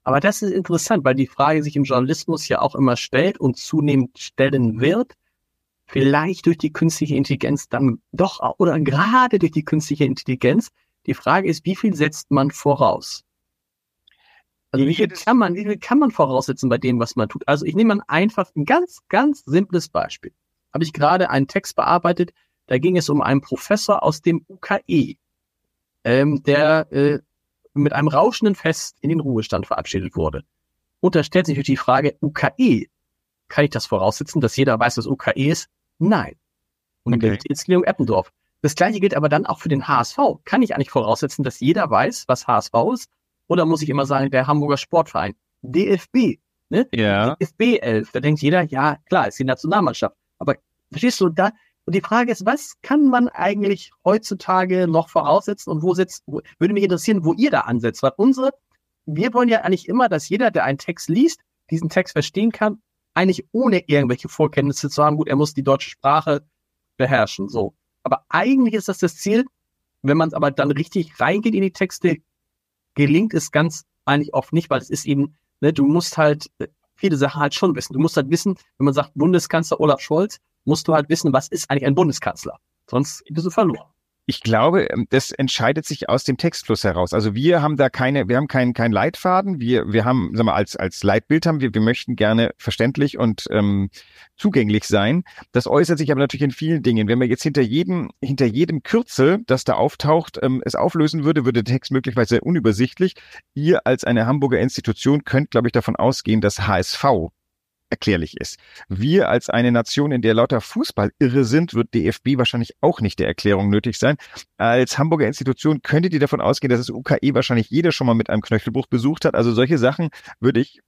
Aber 0.04 0.20
das 0.20 0.42
ist 0.42 0.52
interessant, 0.52 1.04
weil 1.06 1.16
die 1.16 1.28
Frage 1.28 1.64
sich 1.64 1.76
im 1.76 1.84
Journalismus 1.84 2.48
ja 2.48 2.62
auch 2.62 2.76
immer 2.76 2.96
stellt 2.96 3.40
und 3.40 3.58
zunehmend 3.58 4.18
stellen 4.18 4.82
wird. 4.82 5.14
Vielleicht 5.86 6.46
durch 6.46 6.58
die 6.58 6.74
künstliche 6.74 7.16
Intelligenz 7.16 7.70
dann 7.70 8.02
doch, 8.12 8.40
oder 8.58 8.80
gerade 8.80 9.40
durch 9.40 9.52
die 9.52 9.66
künstliche 9.66 10.06
Intelligenz, 10.06 10.72
die 11.06 11.14
Frage 11.14 11.50
ist, 11.50 11.66
wie 11.66 11.76
viel 11.76 11.96
setzt 11.96 12.32
man 12.32 12.52
voraus? 12.52 13.24
Also 14.72 14.86
wie 14.86 14.96
viel 14.96 15.10
kann 15.10 15.38
man, 15.38 15.56
wie 15.56 15.66
viel 15.66 15.78
kann 15.78 16.00
man 16.00 16.12
voraussetzen 16.12 16.70
bei 16.70 16.78
dem, 16.78 16.98
was 17.00 17.18
man 17.18 17.28
tut? 17.28 17.46
Also 17.48 17.66
ich 17.66 17.76
nehme 17.76 17.96
mal 17.96 18.04
einfach 18.08 18.50
ein 18.56 18.66
ganz, 18.66 19.00
ganz 19.10 19.44
simples 19.46 19.90
Beispiel. 19.90 20.32
Habe 20.74 20.86
ich 20.86 20.94
gerade 20.94 21.30
einen 21.30 21.48
Text 21.48 21.76
bearbeitet, 21.76 22.32
da 22.68 22.78
ging 22.78 22.96
es 22.96 23.10
um 23.10 23.22
einen 23.22 23.42
Professor 23.42 24.02
aus 24.02 24.22
dem 24.22 24.46
UKE. 24.48 25.18
ähm, 26.04 26.42
der 26.44 26.92
äh, 26.92 27.20
mit 27.74 27.94
einem 27.94 28.08
rauschenden 28.08 28.56
Fest 28.56 28.98
in 29.02 29.10
den 29.10 29.20
Ruhestand 29.20 29.68
verabschiedet 29.68 30.16
wurde. 30.16 30.44
Und 31.00 31.16
da 31.16 31.24
stellt 31.24 31.46
sich 31.46 31.56
natürlich 31.56 31.80
die 31.80 31.84
Frage, 31.84 32.16
UKE, 32.22 32.88
kann 33.48 33.66
ich 33.66 33.72
das 33.72 33.86
voraussetzen, 33.86 34.42
dass 34.42 34.56
jeder 34.56 34.80
weiß, 34.80 34.98
was 34.98 35.08
UKE 35.08 35.34
ist? 35.36 35.68
Nein. 36.00 36.36
Und 37.04 37.16
okay. 37.16 37.38
die 37.38 37.48
Inszenierung 37.48 37.84
Eppendorf. 37.84 38.32
Das 38.62 38.76
gleiche 38.76 39.00
gilt 39.00 39.16
aber 39.16 39.28
dann 39.28 39.46
auch 39.46 39.60
für 39.60 39.70
den 39.70 39.88
HSV. 39.88 40.18
Kann 40.46 40.62
ich 40.62 40.76
eigentlich 40.76 40.92
voraussetzen, 40.92 41.44
dass 41.44 41.60
jeder 41.60 41.90
weiß, 41.90 42.26
was 42.28 42.48
HSV 42.48 42.74
ist? 42.94 43.10
Oder 43.48 43.66
muss 43.66 43.82
ich 43.82 43.90
immer 43.90 44.06
sagen, 44.06 44.30
der 44.30 44.48
Hamburger 44.48 44.78
Sportverein? 44.78 45.36
DFB. 45.64 46.40
Ne? 46.70 46.88
Ja. 46.92 47.36
DFB 47.36 47.80
11. 47.82 48.12
Da 48.12 48.20
denkt 48.20 48.42
jeder, 48.42 48.62
ja, 48.64 48.98
klar, 49.10 49.28
ist 49.28 49.40
die 49.40 49.44
Nationalmannschaft. 49.44 50.16
Aber 50.38 50.56
verstehst 50.90 51.20
du, 51.20 51.30
da, 51.30 51.52
und 51.86 51.96
die 51.96 52.02
Frage 52.02 52.32
ist, 52.32 52.46
was 52.46 52.76
kann 52.82 53.08
man 53.08 53.28
eigentlich 53.28 53.92
heutzutage 54.06 54.88
noch 54.88 55.10
voraussetzen 55.10 55.72
und 55.72 55.82
wo 55.82 55.94
setzt, 55.94 56.24
wo, 56.26 56.42
würde 56.60 56.74
mich 56.74 56.84
interessieren, 56.84 57.26
wo 57.26 57.34
ihr 57.34 57.52
da 57.52 57.62
ansetzt, 57.62 58.04
weil 58.04 58.14
unsere, 58.18 58.52
wir 59.06 59.34
wollen 59.34 59.50
ja 59.50 59.62
eigentlich 59.62 59.90
immer, 59.90 60.08
dass 60.08 60.30
jeder, 60.30 60.52
der 60.52 60.64
einen 60.64 60.78
Text 60.78 61.10
liest, 61.10 61.42
diesen 61.72 61.90
Text 61.90 62.14
verstehen 62.14 62.52
kann, 62.52 62.82
eigentlich 63.14 63.48
ohne 63.52 63.88
irgendwelche 63.88 64.30
Vorkenntnisse 64.30 64.90
zu 64.90 65.04
haben. 65.04 65.18
Gut, 65.18 65.28
er 65.28 65.36
muss 65.36 65.54
die 65.54 65.64
deutsche 65.64 65.90
Sprache 65.90 66.46
beherrschen, 66.98 67.50
so. 67.50 67.74
Aber 68.04 68.26
eigentlich 68.30 68.74
ist 68.74 68.88
das 68.88 69.00
das 69.00 69.16
Ziel. 69.16 69.46
Wenn 70.04 70.18
man 70.18 70.34
aber 70.34 70.50
dann 70.52 70.72
richtig 70.72 71.20
reingeht 71.20 71.54
in 71.54 71.62
die 71.62 71.74
Texte, 71.74 72.18
gelingt 72.96 73.34
es 73.34 73.52
ganz 73.52 73.86
eigentlich 74.06 74.34
oft 74.34 74.54
nicht, 74.54 74.70
weil 74.70 74.82
es 74.82 74.90
ist 74.90 75.06
eben, 75.06 75.38
ne, 75.60 75.74
du 75.74 75.86
musst 75.86 76.18
halt 76.18 76.50
äh, 76.58 76.68
viele 76.96 77.18
Sachen 77.18 77.42
halt 77.42 77.54
schon 77.54 77.76
wissen. 77.76 77.94
Du 77.94 78.00
musst 78.00 78.18
halt 78.18 78.30
wissen, 78.30 78.56
wenn 78.78 78.86
man 78.86 78.94
sagt 78.94 79.12
Bundeskanzler 79.14 79.80
Olaf 79.80 80.02
Scholz, 80.02 80.40
musst 80.66 80.88
du 80.88 80.94
halt 80.94 81.10
wissen, 81.10 81.34
was 81.34 81.48
ist 81.48 81.70
eigentlich 81.70 81.86
ein 81.86 81.96
Bundeskanzler. 81.96 82.58
Sonst 82.88 83.24
bist 83.30 83.46
du 83.46 83.50
verloren 83.50 83.92
ich 84.32 84.42
glaube, 84.42 84.84
ähm, 84.86 85.08
das 85.10 85.32
entscheidet 85.32 85.86
sich 85.86 86.08
aus 86.10 86.24
dem 86.24 86.38
Textfluss 86.38 86.84
heraus. 86.84 87.14
Also 87.14 87.36
wir 87.36 87.62
haben 87.62 87.76
da 87.76 87.90
keine, 87.90 88.30
wir 88.30 88.38
haben 88.38 88.48
keinen 88.48 88.74
keinen 88.74 88.92
Leitfaden. 88.92 89.60
Wir 89.60 89.92
wir 89.92 90.06
haben, 90.06 90.32
sag 90.34 90.46
mal, 90.46 90.54
als 90.54 90.76
als 90.76 91.04
Leitbild 91.04 91.46
haben 91.46 91.60
wir, 91.60 91.74
wir 91.74 91.82
möchten 91.82 92.16
gerne 92.16 92.52
verständlich 92.58 93.18
und 93.18 93.48
ähm, 93.52 93.90
zugänglich 94.38 94.86
sein. 94.86 95.24
Das 95.52 95.68
äußert 95.68 95.98
sich 95.98 96.12
aber 96.12 96.22
natürlich 96.22 96.44
in 96.44 96.52
vielen 96.52 96.84
Dingen. 96.84 97.08
Wenn 97.08 97.20
man 97.20 97.30
jetzt 97.30 97.44
hinter 97.44 97.62
jedem 97.62 98.10
hinter 98.22 98.46
jedem 98.46 98.84
Kürzel, 98.84 99.40
das 99.48 99.64
da 99.64 99.74
auftaucht, 99.74 100.40
ähm, 100.42 100.62
es 100.66 100.76
auflösen 100.76 101.24
würde, 101.24 101.44
würde 101.44 101.64
der 101.64 101.74
Text 101.74 101.92
möglicherweise 101.92 102.42
unübersichtlich. 102.42 103.16
Ihr 103.54 103.86
als 103.86 104.04
eine 104.06 104.28
Hamburger 104.28 104.60
Institution 104.60 105.24
könnt, 105.26 105.52
glaube 105.52 105.68
ich, 105.68 105.74
davon 105.74 105.96
ausgehen, 105.96 106.42
dass 106.42 106.68
HSV 106.68 107.32
erklärlich 107.92 108.38
ist. 108.38 108.58
Wir 108.90 109.30
als 109.30 109.50
eine 109.50 109.72
Nation, 109.72 110.12
in 110.12 110.22
der 110.22 110.34
lauter 110.34 110.62
Fußball 110.62 111.12
irre 111.20 111.44
sind, 111.44 111.74
wird 111.74 111.94
DFB 111.94 112.38
wahrscheinlich 112.38 112.76
auch 112.82 113.02
nicht 113.02 113.20
der 113.20 113.28
Erklärung 113.28 113.70
nötig 113.70 113.98
sein. 113.98 114.18
Als 114.58 114.98
Hamburger 114.98 115.28
Institution 115.28 115.82
könntet 115.82 116.14
ihr 116.14 116.20
davon 116.20 116.42
ausgehen, 116.42 116.70
dass 116.70 116.80
das 116.80 116.90
UKE 116.90 117.34
wahrscheinlich 117.34 117.70
jeder 117.70 117.92
schon 117.92 118.08
mal 118.08 118.14
mit 118.14 118.30
einem 118.30 118.42
Knöchelbruch 118.42 118.88
besucht 118.88 119.26
hat. 119.26 119.36
Also 119.36 119.52
solche 119.52 119.78
Sachen 119.78 120.10
würde 120.40 120.62
ich 120.62 120.82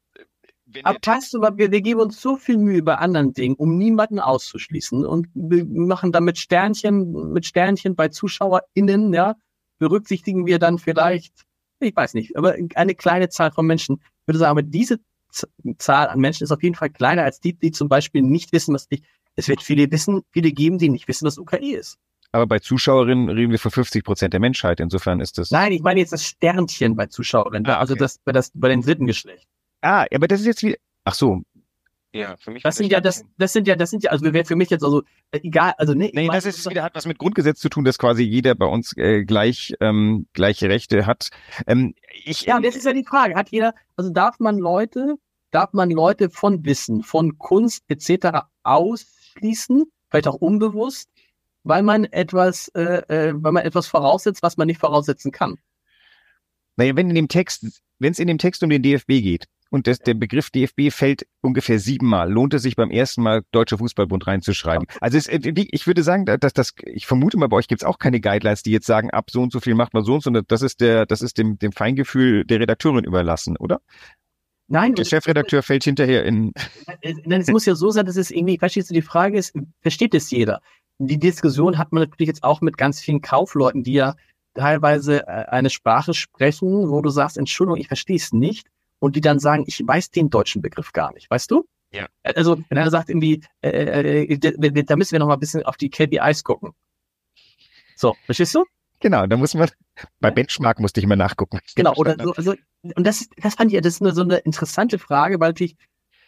aber 0.82 0.98
weißt 1.06 1.34
du, 1.34 1.42
wir, 1.42 1.72
wir 1.72 1.82
geben 1.82 2.00
uns 2.00 2.20
so 2.20 2.36
viel 2.36 2.58
Mühe 2.58 2.82
bei 2.82 2.96
anderen 2.96 3.34
Dingen, 3.34 3.56
um 3.56 3.78
niemanden 3.78 4.20
auszuschließen 4.20 5.06
und 5.06 5.28
wir 5.36 5.66
machen 5.66 6.12
damit 6.12 6.39
Sternchen, 6.39 7.32
mit 7.32 7.46
Sternchen 7.46 7.96
bei 7.96 8.08
ZuschauerInnen, 8.08 9.13
ja, 9.13 9.36
berücksichtigen 9.78 10.46
wir 10.48 10.60
dann 10.60 10.80
vielleicht, 10.80 11.44
ich 11.80 11.96
weiß 11.96 12.16
nicht, 12.16 12.36
aber 12.38 12.56
eine 12.76 12.96
kleine 12.96 13.30
Zahl 13.30 13.52
von 13.52 13.68
Menschen. 13.68 13.98
Ich 14.02 14.28
würde 14.28 14.39
sagen, 14.39 14.52
aber 14.52 14.63
diese 14.63 15.00
Zahl 15.78 16.08
an 16.08 16.19
Menschen 16.19 16.43
ist 16.43 16.52
auf 16.52 16.63
jeden 16.63 16.76
Fall 16.76 16.89
kleiner 16.89 17.24
als 17.24 17.39
die, 17.39 17.54
die 17.54 17.72
zum 17.72 17.89
Beispiel 17.89 18.22
nicht 18.22 18.52
wissen, 18.52 18.74
was 18.74 18.88
ich. 18.89 19.04
Es 19.36 19.48
wird 19.48 19.63
viele 19.63 19.91
wissen, 19.91 20.22
viele 20.32 20.52
geben, 20.52 20.78
die 20.78 20.89
nicht 20.89 21.08
wissen, 21.08 21.26
was 21.26 21.39
UKE 21.39 21.76
ist. 21.76 21.98
Aber 22.32 22.48
bei 22.48 22.60
Zuschauerinnen 22.60 23.30
reden 23.30 23.52
wir 23.52 23.60
von 23.60 23.72
50 23.72 24.04
Prozent 24.04 24.34
der 24.34 24.39
Menschheit. 24.39 24.80
Insofern 24.80 25.19
ist 25.19 25.38
das. 25.38 25.52
Nein, 25.52 25.72
ich 25.72 25.82
meine 25.82 26.00
jetzt 26.00 26.13
das 26.13 26.26
Sternchen 26.26 26.96
bei 26.96 27.06
Zuschauerinnen. 27.06 27.65
Ah, 27.67 27.80
also 27.80 27.93
okay. 27.93 28.04
Also 28.04 28.15
das 28.15 28.19
bei, 28.26 28.32
das 28.32 28.52
bei 28.54 28.69
den 28.69 28.82
dritten 28.82 29.06
Geschlecht. 29.06 29.48
Ah, 29.82 30.06
aber 30.13 30.28
das 30.28 30.39
ist 30.41 30.48
jetzt 30.48 30.63
wie. 30.63 30.78
Ach 31.06 31.13
so, 31.13 31.41
ja, 32.13 32.38
für 32.38 32.52
mich. 32.52 32.62
Das 32.62 32.76
sind 32.76 32.91
ja, 32.91 33.02
das, 33.02 33.26
das 33.38 33.54
sind 33.54 33.67
ja, 33.67 33.76
das 33.76 33.89
sind 33.89 34.04
ja, 34.04 34.12
also 34.12 34.32
wäre 34.32 34.45
für 34.45 34.56
mich 34.56 34.69
jetzt 34.69 34.84
also 34.84 35.02
egal, 35.32 35.73
also 35.78 35.95
nee. 35.95 36.12
Nee, 36.13 36.28
das 36.28 36.45
ist 36.45 36.69
wieder 36.69 36.84
hat 36.84 36.93
was 36.93 37.08
mit 37.08 37.17
Grundgesetz 37.17 37.60
zu 37.60 37.69
tun, 37.69 37.84
dass 37.84 37.97
quasi 37.97 38.21
jeder 38.21 38.54
bei 38.54 38.67
uns 38.67 38.95
äh, 38.97 39.23
gleich 39.26 39.73
ähm, 39.80 40.28
gleiche 40.34 40.69
Rechte 40.69 41.08
hat. 41.08 41.30
Ähm, 41.65 41.95
ich, 42.23 42.43
ja, 42.43 42.60
das 42.60 42.76
ist 42.76 42.86
ja 42.86 42.93
die 42.93 43.04
Frage. 43.04 43.36
Hat 43.36 43.49
jeder, 43.49 43.73
also 43.95 44.12
darf 44.12 44.39
man 44.39 44.60
Leute, 44.60 45.15
darf 45.49 45.73
man 45.73 45.89
Leute 45.89 46.30
von 46.30 46.63
Wissen, 46.65 47.02
von 47.02 47.39
Kunst 47.39 47.84
etc. 47.88 48.45
ausschließen, 48.62 49.86
vielleicht 50.10 50.28
auch 50.28 50.36
unbewusst, 50.36 51.10
weil 51.63 51.82
man 51.82 52.06
etwas, 52.06 52.67
äh, 52.76 53.02
äh, 53.08 53.34
weil 53.36 53.54
man 53.54 53.65
etwas 53.65 53.88
voraussetzt, 53.88 54.43
was 54.43 54.58
man 54.58 54.67
nicht 54.67 54.80
voraussetzen 54.80 55.32
kann. 55.32 55.58
Naja, 56.76 56.95
wenn 56.95 57.10
in 57.10 57.15
dem 57.15 57.28
Text, 57.28 57.82
wenn 57.97 58.12
es 58.12 58.19
in 58.19 58.28
dem 58.28 58.38
Text 58.38 58.62
um 58.62 58.69
den 58.69 58.84
DFB 58.84 59.08
geht, 59.21 59.47
und 59.73 59.88
das, 59.88 59.97
der 59.97 60.13
Begriff 60.13 60.51
DFB 60.51 60.91
fällt 60.91 61.25
ungefähr 61.41 61.79
siebenmal. 61.79 62.31
Lohnt 62.31 62.53
es 62.53 62.62
sich 62.62 62.75
beim 62.75 62.91
ersten 62.91 63.23
Mal 63.23 63.41
Deutscher 63.51 63.79
Fußballbund 63.79 64.27
reinzuschreiben? 64.27 64.86
Also 65.01 65.17
es, 65.17 65.27
ich 65.27 65.88
würde 65.88 66.03
sagen, 66.03 66.25
dass 66.25 66.53
das, 66.53 66.73
ich 66.86 67.07
vermute 67.07 67.38
mal, 67.38 67.49
bei 67.49 67.57
euch 67.57 67.67
gibt 67.67 67.81
es 67.81 67.88
auch 67.88 67.97
keine 67.97 68.21
Guidelines, 68.21 68.62
die 68.62 68.69
jetzt 68.69 68.86
sagen, 68.86 69.09
ab 69.09 69.31
so 69.31 69.41
und 69.41 69.51
so 69.51 69.59
viel 69.59 69.73
macht 69.73 69.95
man 69.95 70.03
so 70.03 70.13
und 70.13 70.23
so. 70.23 70.29
Das 70.29 70.62
ist 70.62 70.79
der, 70.79 71.07
das 71.07 71.23
ist 71.23 71.39
dem, 71.39 71.57
dem 71.57 71.71
Feingefühl 71.71 72.45
der 72.45 72.59
Redakteurin 72.59 73.03
überlassen, 73.03 73.57
oder? 73.57 73.81
Nein. 74.67 74.93
Der 74.93 75.05
Chefredakteur 75.05 75.63
fällt 75.63 75.86
hinterher 75.86 76.23
in. 76.23 76.53
Nein, 77.25 77.41
es 77.41 77.49
muss 77.49 77.65
ja 77.65 77.73
so 77.73 77.89
sein, 77.89 78.05
dass 78.05 78.15
es 78.15 78.29
irgendwie, 78.29 78.59
verstehst 78.59 78.91
du, 78.91 78.93
die 78.93 79.01
Frage 79.01 79.39
ist, 79.39 79.55
versteht 79.81 80.13
es 80.13 80.29
jeder? 80.29 80.62
Die 80.99 81.17
Diskussion 81.17 81.79
hat 81.79 81.91
man 81.91 82.03
natürlich 82.03 82.27
jetzt 82.27 82.43
auch 82.43 82.62
mit 82.62 82.77
ganz 82.77 82.99
vielen 82.99 83.21
Kaufleuten, 83.21 83.81
die 83.81 83.93
ja 83.93 84.13
teilweise 84.53 85.25
äh, 85.25 85.45
eine 85.47 85.71
Sprache 85.71 86.13
sprechen, 86.13 86.91
wo 86.91 87.01
du 87.01 87.09
sagst, 87.09 87.39
Entschuldigung, 87.39 87.79
ich 87.79 87.88
verstehe 87.88 88.17
es 88.17 88.33
nicht 88.33 88.67
und 89.04 89.18
die 89.18 89.22
dann 89.22 89.38
sagen, 89.38 89.66
ich 89.68 89.86
weiß 89.86 90.12
den 90.12 90.30
deutschen 90.30 90.62
Begriff 90.62 90.94
gar 90.94 91.12
nicht, 91.13 91.30
weißt 91.30 91.52
du? 91.52 91.68
Ja. 91.92 92.08
Also, 92.24 92.63
wenn 92.70 92.78
er 92.78 92.89
sagt 92.89 93.10
irgendwie, 93.10 93.42
äh, 93.62 93.70
äh, 93.70 94.34
äh 94.34 94.84
da 94.86 94.96
müssen 94.96 95.12
wir 95.12 95.20
noch 95.20 95.28
mal 95.28 95.34
ein 95.34 95.42
bisschen 95.42 95.62
auf 95.63 95.76
die 95.76 95.89
KPIs 95.89 96.46
gucken. 96.46 96.72
So, 97.98 98.16
verstehst 98.26 98.56
du? 98.56 98.63
Genau, 99.02 99.28
da 99.28 99.36
muss 99.36 99.56
man, 99.56 99.70
bei 100.22 100.32
Benchmark 100.32 100.80
musste 100.80 101.02
ich 101.02 101.04
immer 101.04 101.18
nachgucken. 101.18 101.60
Genau, 101.76 101.94
oder 101.96 102.16
so, 102.18 102.34
also, 102.34 102.54
und 102.96 103.06
das, 103.06 103.28
das 103.36 103.56
fand 103.56 103.74
ich, 103.74 103.82
das 103.82 103.96
ist 103.96 104.02
nur 104.02 104.13
so 104.13 104.22
eine 104.22 104.38
interessante 104.38 104.98
Frage, 104.98 105.38
weil 105.42 105.50
natürlich 105.50 105.76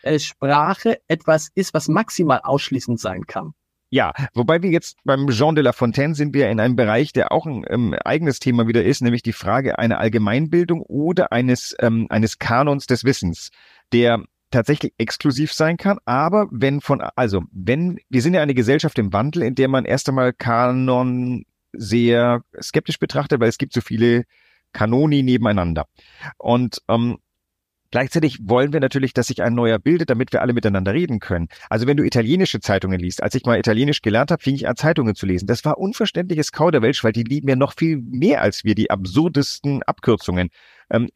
äh, 0.02 0.20
Sprache 0.20 1.00
etwas 1.08 1.52
ist, 1.56 1.74
was 1.74 1.88
maximal 1.88 2.42
ausschließend 2.44 3.00
sein 3.00 3.26
kann. 3.26 3.54
Ja, 3.96 4.12
wobei 4.34 4.62
wir 4.62 4.72
jetzt 4.72 4.98
beim 5.06 5.30
Jean 5.30 5.56
de 5.56 5.64
La 5.64 5.72
Fontaine 5.72 6.16
sind 6.16 6.34
wir 6.34 6.50
in 6.50 6.60
einem 6.60 6.76
Bereich, 6.76 7.14
der 7.14 7.32
auch 7.32 7.46
ein 7.46 7.64
ähm, 7.70 7.94
eigenes 8.04 8.40
Thema 8.40 8.68
wieder 8.68 8.84
ist, 8.84 9.02
nämlich 9.02 9.24
die 9.24 9.32
Frage 9.32 9.80
einer 9.80 10.00
Allgemeinbildung 10.00 10.82
oder 10.82 11.32
eines, 11.32 11.74
ähm, 11.80 12.06
eines 12.10 12.38
Kanons 12.38 12.88
des 12.88 13.06
Wissens, 13.06 13.52
der 13.94 14.22
tatsächlich 14.52 14.94
exklusiv 14.98 15.54
sein 15.54 15.78
kann, 15.78 15.98
aber 16.04 16.50
wenn 16.52 16.82
von, 16.82 17.00
also 17.16 17.44
wenn, 17.54 17.98
wir 18.10 18.22
sind 18.22 18.34
ja 18.34 18.42
eine 18.42 18.54
Gesellschaft 18.54 19.00
im 19.00 19.14
Wandel, 19.14 19.44
in 19.44 19.56
der 19.56 19.70
man 19.70 19.86
erst 19.86 20.10
einmal 20.10 20.34
Kanon 20.34 21.46
sehr 21.72 22.42
skeptisch 22.62 23.00
betrachtet, 23.00 23.40
weil 23.40 23.48
es 23.48 23.58
gibt 23.58 23.72
so 23.72 23.80
viele 23.80 24.26
Kanoni 24.74 25.24
nebeneinander. 25.24 25.88
Und 26.38 26.82
ähm, 26.90 27.20
Gleichzeitig 27.96 28.40
wollen 28.44 28.74
wir 28.74 28.82
natürlich, 28.82 29.14
dass 29.14 29.28
sich 29.28 29.42
ein 29.42 29.54
neuer 29.54 29.80
bildet, 29.80 30.10
damit 30.10 30.34
wir 30.34 30.42
alle 30.42 30.52
miteinander 30.52 30.92
reden 30.92 31.22
können. 31.22 31.48
Also 31.70 31.88
wenn 31.88 31.96
du 31.96 32.04
italienische 32.04 32.60
Zeitungen 32.60 33.00
liest, 33.00 33.24
als 33.24 33.36
ich 33.36 33.46
mal 33.46 33.58
Italienisch 33.58 34.02
gelernt 34.02 34.32
habe, 34.32 34.44
fing 34.44 34.54
ich 34.54 34.68
an, 34.68 34.76
Zeitungen 34.76 35.16
zu 35.16 35.26
lesen. 35.26 35.48
Das 35.48 35.64
war 35.64 35.78
unverständliches 35.78 36.52
Kauderwelsch, 36.52 37.06
weil 37.06 37.14
die 37.14 37.24
lieben 37.24 37.48
ja 37.48 37.56
noch 37.56 37.72
viel 37.72 38.02
mehr 38.02 38.42
als 38.42 38.66
wir, 38.66 38.76
die 38.76 38.92
absurdesten 38.92 39.82
Abkürzungen. 39.84 40.50
Ähm, 40.90 41.08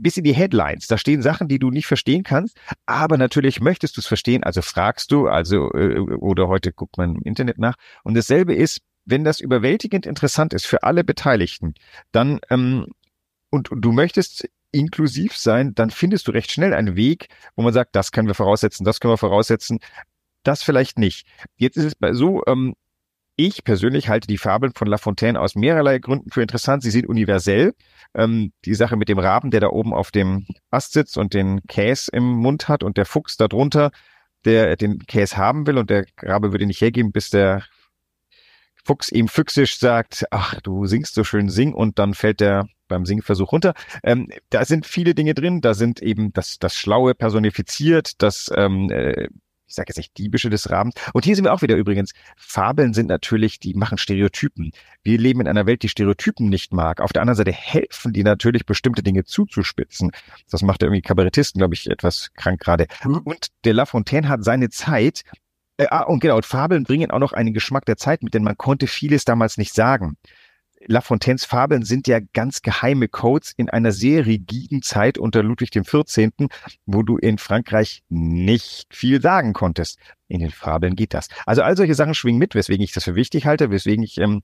bis 0.00 0.18
in 0.18 0.24
die 0.24 0.34
Headlines. 0.34 0.86
Da 0.86 0.98
stehen 0.98 1.22
Sachen, 1.22 1.48
die 1.48 1.58
du 1.58 1.70
nicht 1.70 1.86
verstehen 1.86 2.24
kannst, 2.24 2.58
aber 2.84 3.16
natürlich 3.16 3.62
möchtest 3.62 3.96
du 3.96 4.02
es 4.02 4.06
verstehen, 4.06 4.44
also 4.44 4.60
fragst 4.60 5.10
du, 5.10 5.28
also 5.28 5.72
äh, 5.72 5.98
oder 5.98 6.48
heute 6.48 6.74
guckt 6.74 6.98
man 6.98 7.14
im 7.16 7.22
Internet 7.22 7.56
nach. 7.56 7.76
Und 8.04 8.14
dasselbe 8.14 8.54
ist, 8.54 8.82
wenn 9.06 9.24
das 9.24 9.40
überwältigend 9.40 10.04
interessant 10.04 10.52
ist 10.52 10.66
für 10.66 10.82
alle 10.82 11.04
Beteiligten, 11.04 11.72
dann 12.12 12.38
ähm, 12.50 12.84
und, 13.50 13.70
und 13.70 13.80
du 13.80 13.92
möchtest 13.92 14.46
inklusiv 14.72 15.36
sein, 15.36 15.74
dann 15.74 15.90
findest 15.90 16.28
du 16.28 16.32
recht 16.32 16.50
schnell 16.50 16.74
einen 16.74 16.96
Weg, 16.96 17.28
wo 17.56 17.62
man 17.62 17.72
sagt, 17.72 17.96
das 17.96 18.12
können 18.12 18.28
wir 18.28 18.34
voraussetzen, 18.34 18.84
das 18.84 19.00
können 19.00 19.12
wir 19.12 19.18
voraussetzen, 19.18 19.78
das 20.42 20.62
vielleicht 20.62 20.98
nicht. 20.98 21.26
Jetzt 21.56 21.76
ist 21.76 21.96
es 22.00 22.16
so, 22.16 22.42
ähm, 22.46 22.74
ich 23.40 23.62
persönlich 23.62 24.08
halte 24.08 24.26
die 24.26 24.36
Fabeln 24.36 24.72
von 24.74 24.88
La 24.88 24.98
Fontaine 24.98 25.40
aus 25.40 25.54
mehrerlei 25.54 26.00
Gründen 26.00 26.32
für 26.32 26.42
interessant. 26.42 26.82
Sie 26.82 26.90
sind 26.90 27.06
universell. 27.06 27.72
Ähm, 28.12 28.52
die 28.64 28.74
Sache 28.74 28.96
mit 28.96 29.08
dem 29.08 29.20
Raben, 29.20 29.52
der 29.52 29.60
da 29.60 29.68
oben 29.68 29.94
auf 29.94 30.10
dem 30.10 30.44
Ast 30.70 30.92
sitzt 30.92 31.16
und 31.16 31.34
den 31.34 31.62
Käse 31.68 32.10
im 32.12 32.24
Mund 32.24 32.66
hat 32.66 32.82
und 32.82 32.96
der 32.96 33.04
Fuchs 33.04 33.36
da 33.36 33.46
drunter, 33.46 33.92
der 34.44 34.74
den 34.74 34.98
Käse 35.06 35.36
haben 35.36 35.68
will 35.68 35.78
und 35.78 35.88
der 35.88 36.04
Rabe 36.20 36.50
würde 36.50 36.66
nicht 36.66 36.80
hergeben, 36.80 37.12
bis 37.12 37.30
der 37.30 37.62
Fuchs 38.84 39.12
ihm 39.12 39.28
füchsisch 39.28 39.78
sagt, 39.78 40.24
ach, 40.32 40.60
du 40.62 40.86
singst 40.86 41.14
so 41.14 41.22
schön, 41.22 41.48
sing 41.48 41.74
und 41.74 42.00
dann 42.00 42.14
fällt 42.14 42.40
der 42.40 42.66
beim 42.88 43.06
Singversuch 43.06 43.52
runter. 43.52 43.74
Ähm, 44.02 44.28
da 44.50 44.64
sind 44.64 44.86
viele 44.86 45.14
Dinge 45.14 45.34
drin, 45.34 45.60
da 45.60 45.74
sind 45.74 46.00
eben 46.02 46.32
das, 46.32 46.58
das 46.58 46.74
Schlaue 46.74 47.14
personifiziert, 47.14 48.22
das 48.22 48.50
ähm, 48.54 48.90
äh, 48.90 49.28
ich 49.68 49.74
sage 49.74 49.90
jetzt 49.90 49.98
nicht 49.98 50.16
diebische 50.16 50.48
des 50.48 50.70
Rahmens. 50.70 50.94
Und 51.12 51.24
hier 51.26 51.36
sind 51.36 51.44
wir 51.44 51.52
auch 51.52 51.62
wieder 51.62 51.76
übrigens. 51.76 52.12
Fabeln 52.36 52.94
sind 52.94 53.06
natürlich, 53.06 53.60
die 53.60 53.74
machen 53.74 53.98
Stereotypen. 53.98 54.72
Wir 55.02 55.18
leben 55.18 55.42
in 55.42 55.48
einer 55.48 55.66
Welt, 55.66 55.82
die 55.82 55.90
Stereotypen 55.90 56.48
nicht 56.48 56.72
mag. 56.72 57.00
Auf 57.02 57.12
der 57.12 57.20
anderen 57.20 57.36
Seite 57.36 57.52
helfen 57.52 58.14
die 58.14 58.24
natürlich, 58.24 58.64
bestimmte 58.64 59.02
Dinge 59.02 59.24
zuzuspitzen. 59.24 60.10
Das 60.50 60.62
macht 60.62 60.82
irgendwie 60.82 61.02
Kabarettisten, 61.02 61.58
glaube 61.58 61.74
ich, 61.74 61.90
etwas 61.90 62.30
krank 62.34 62.60
gerade. 62.60 62.86
Mhm. 63.04 63.18
Und 63.18 63.48
der 63.64 63.74
La 63.74 63.84
Fontaine 63.84 64.28
hat 64.28 64.42
seine 64.42 64.70
Zeit 64.70 65.22
äh, 65.76 65.86
ah, 65.90 66.02
und 66.02 66.20
genau, 66.20 66.36
und 66.36 66.46
Fabeln 66.46 66.84
bringen 66.84 67.10
auch 67.10 67.20
noch 67.20 67.32
einen 67.32 67.54
Geschmack 67.54 67.84
der 67.84 67.96
Zeit 67.96 68.22
mit, 68.22 68.34
denn 68.34 68.42
man 68.42 68.56
konnte 68.56 68.86
vieles 68.86 69.24
damals 69.24 69.58
nicht 69.58 69.74
sagen. 69.74 70.16
La 70.90 71.02
Fontaines 71.02 71.44
Fabeln 71.44 71.82
sind 71.84 72.08
ja 72.08 72.18
ganz 72.32 72.62
geheime 72.62 73.08
Codes 73.08 73.52
in 73.54 73.68
einer 73.68 73.92
sehr 73.92 74.24
rigiden 74.24 74.80
Zeit 74.80 75.18
unter 75.18 75.42
Ludwig 75.42 75.70
XIV., 75.70 76.30
wo 76.86 77.02
du 77.02 77.18
in 77.18 77.36
Frankreich 77.36 78.02
nicht 78.08 78.86
viel 78.90 79.20
sagen 79.20 79.52
konntest. 79.52 79.98
In 80.28 80.40
den 80.40 80.50
Fabeln 80.50 80.96
geht 80.96 81.12
das. 81.12 81.28
Also 81.44 81.62
all 81.62 81.76
solche 81.76 81.94
Sachen 81.94 82.14
schwingen 82.14 82.38
mit, 82.38 82.54
weswegen 82.54 82.82
ich 82.82 82.92
das 82.92 83.04
für 83.04 83.14
wichtig 83.14 83.44
halte, 83.44 83.70
weswegen 83.70 84.02
ich 84.02 84.16
ähm, 84.16 84.40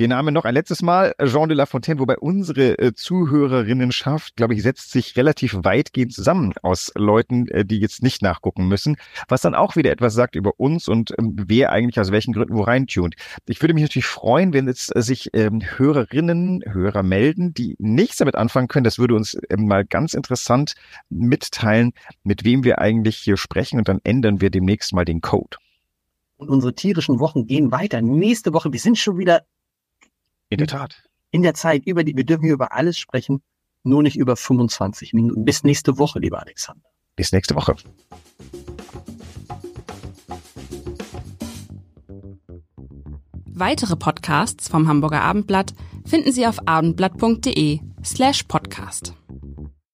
den 0.00 0.10
Namen 0.10 0.32
noch 0.32 0.46
ein 0.46 0.54
letztes 0.54 0.80
Mal, 0.80 1.14
Jean 1.22 1.50
de 1.50 1.56
La 1.56 1.66
Fontaine, 1.66 2.00
wobei 2.00 2.16
unsere 2.16 2.78
äh, 2.78 2.94
Zuhörerinnenschaft, 2.94 4.34
glaube 4.34 4.54
ich, 4.54 4.62
setzt 4.62 4.92
sich 4.92 5.14
relativ 5.14 5.58
weitgehend 5.62 6.14
zusammen 6.14 6.54
aus 6.62 6.90
Leuten, 6.94 7.48
äh, 7.48 7.66
die 7.66 7.80
jetzt 7.80 8.02
nicht 8.02 8.22
nachgucken 8.22 8.66
müssen, 8.66 8.96
was 9.28 9.42
dann 9.42 9.54
auch 9.54 9.76
wieder 9.76 9.90
etwas 9.90 10.14
sagt 10.14 10.36
über 10.36 10.58
uns 10.58 10.88
und 10.88 11.12
ähm, 11.18 11.36
wer 11.36 11.70
eigentlich 11.72 12.00
aus 12.00 12.10
welchen 12.12 12.32
Gründen 12.32 12.54
wo 12.54 12.62
reintunt. 12.62 13.14
Ich 13.46 13.60
würde 13.60 13.74
mich 13.74 13.82
natürlich 13.82 14.06
freuen, 14.06 14.54
wenn 14.54 14.66
jetzt 14.68 14.96
äh, 14.96 15.02
sich 15.02 15.28
ähm, 15.34 15.60
Hörerinnen, 15.60 16.64
Hörer 16.66 17.02
melden, 17.02 17.52
die 17.52 17.76
nichts 17.78 18.16
damit 18.16 18.36
anfangen 18.36 18.68
können. 18.68 18.84
Das 18.84 18.98
würde 18.98 19.14
uns 19.14 19.36
ähm, 19.50 19.66
mal 19.66 19.84
ganz 19.84 20.14
interessant 20.14 20.76
mitteilen, 21.10 21.92
mit 22.24 22.42
wem 22.42 22.64
wir 22.64 22.78
eigentlich 22.78 23.18
hier 23.18 23.36
sprechen 23.36 23.78
und 23.78 23.88
dann 23.88 24.00
ändern 24.02 24.40
wir 24.40 24.48
demnächst 24.48 24.94
mal 24.94 25.04
den 25.04 25.20
Code. 25.20 25.58
Und 26.38 26.48
unsere 26.48 26.74
tierischen 26.74 27.20
Wochen 27.20 27.46
gehen 27.46 27.70
weiter. 27.70 28.00
Nächste 28.00 28.54
Woche, 28.54 28.72
wir 28.72 28.80
sind 28.80 28.96
schon 28.96 29.18
wieder 29.18 29.42
in 30.50 30.58
der 30.58 30.66
Tat. 30.66 31.02
In 31.30 31.42
der 31.42 31.54
Zeit, 31.54 31.86
über 31.86 32.04
die, 32.04 32.16
wir 32.16 32.24
dürfen 32.24 32.44
hier 32.44 32.52
über 32.52 32.72
alles 32.72 32.98
sprechen, 32.98 33.42
nur 33.84 34.02
nicht 34.02 34.16
über 34.16 34.36
25 34.36 35.14
Minuten. 35.14 35.44
Bis 35.44 35.64
nächste 35.64 35.96
Woche, 35.96 36.18
lieber 36.18 36.40
Alexander. 36.40 36.84
Bis 37.16 37.32
nächste 37.32 37.54
Woche. 37.54 37.76
Weitere 43.46 43.96
Podcasts 43.96 44.68
vom 44.68 44.88
Hamburger 44.88 45.22
Abendblatt 45.22 45.74
finden 46.04 46.32
Sie 46.32 46.46
auf 46.46 46.66
abendblatt.de 46.66 47.80
slash 48.02 48.44
podcast. 48.44 49.14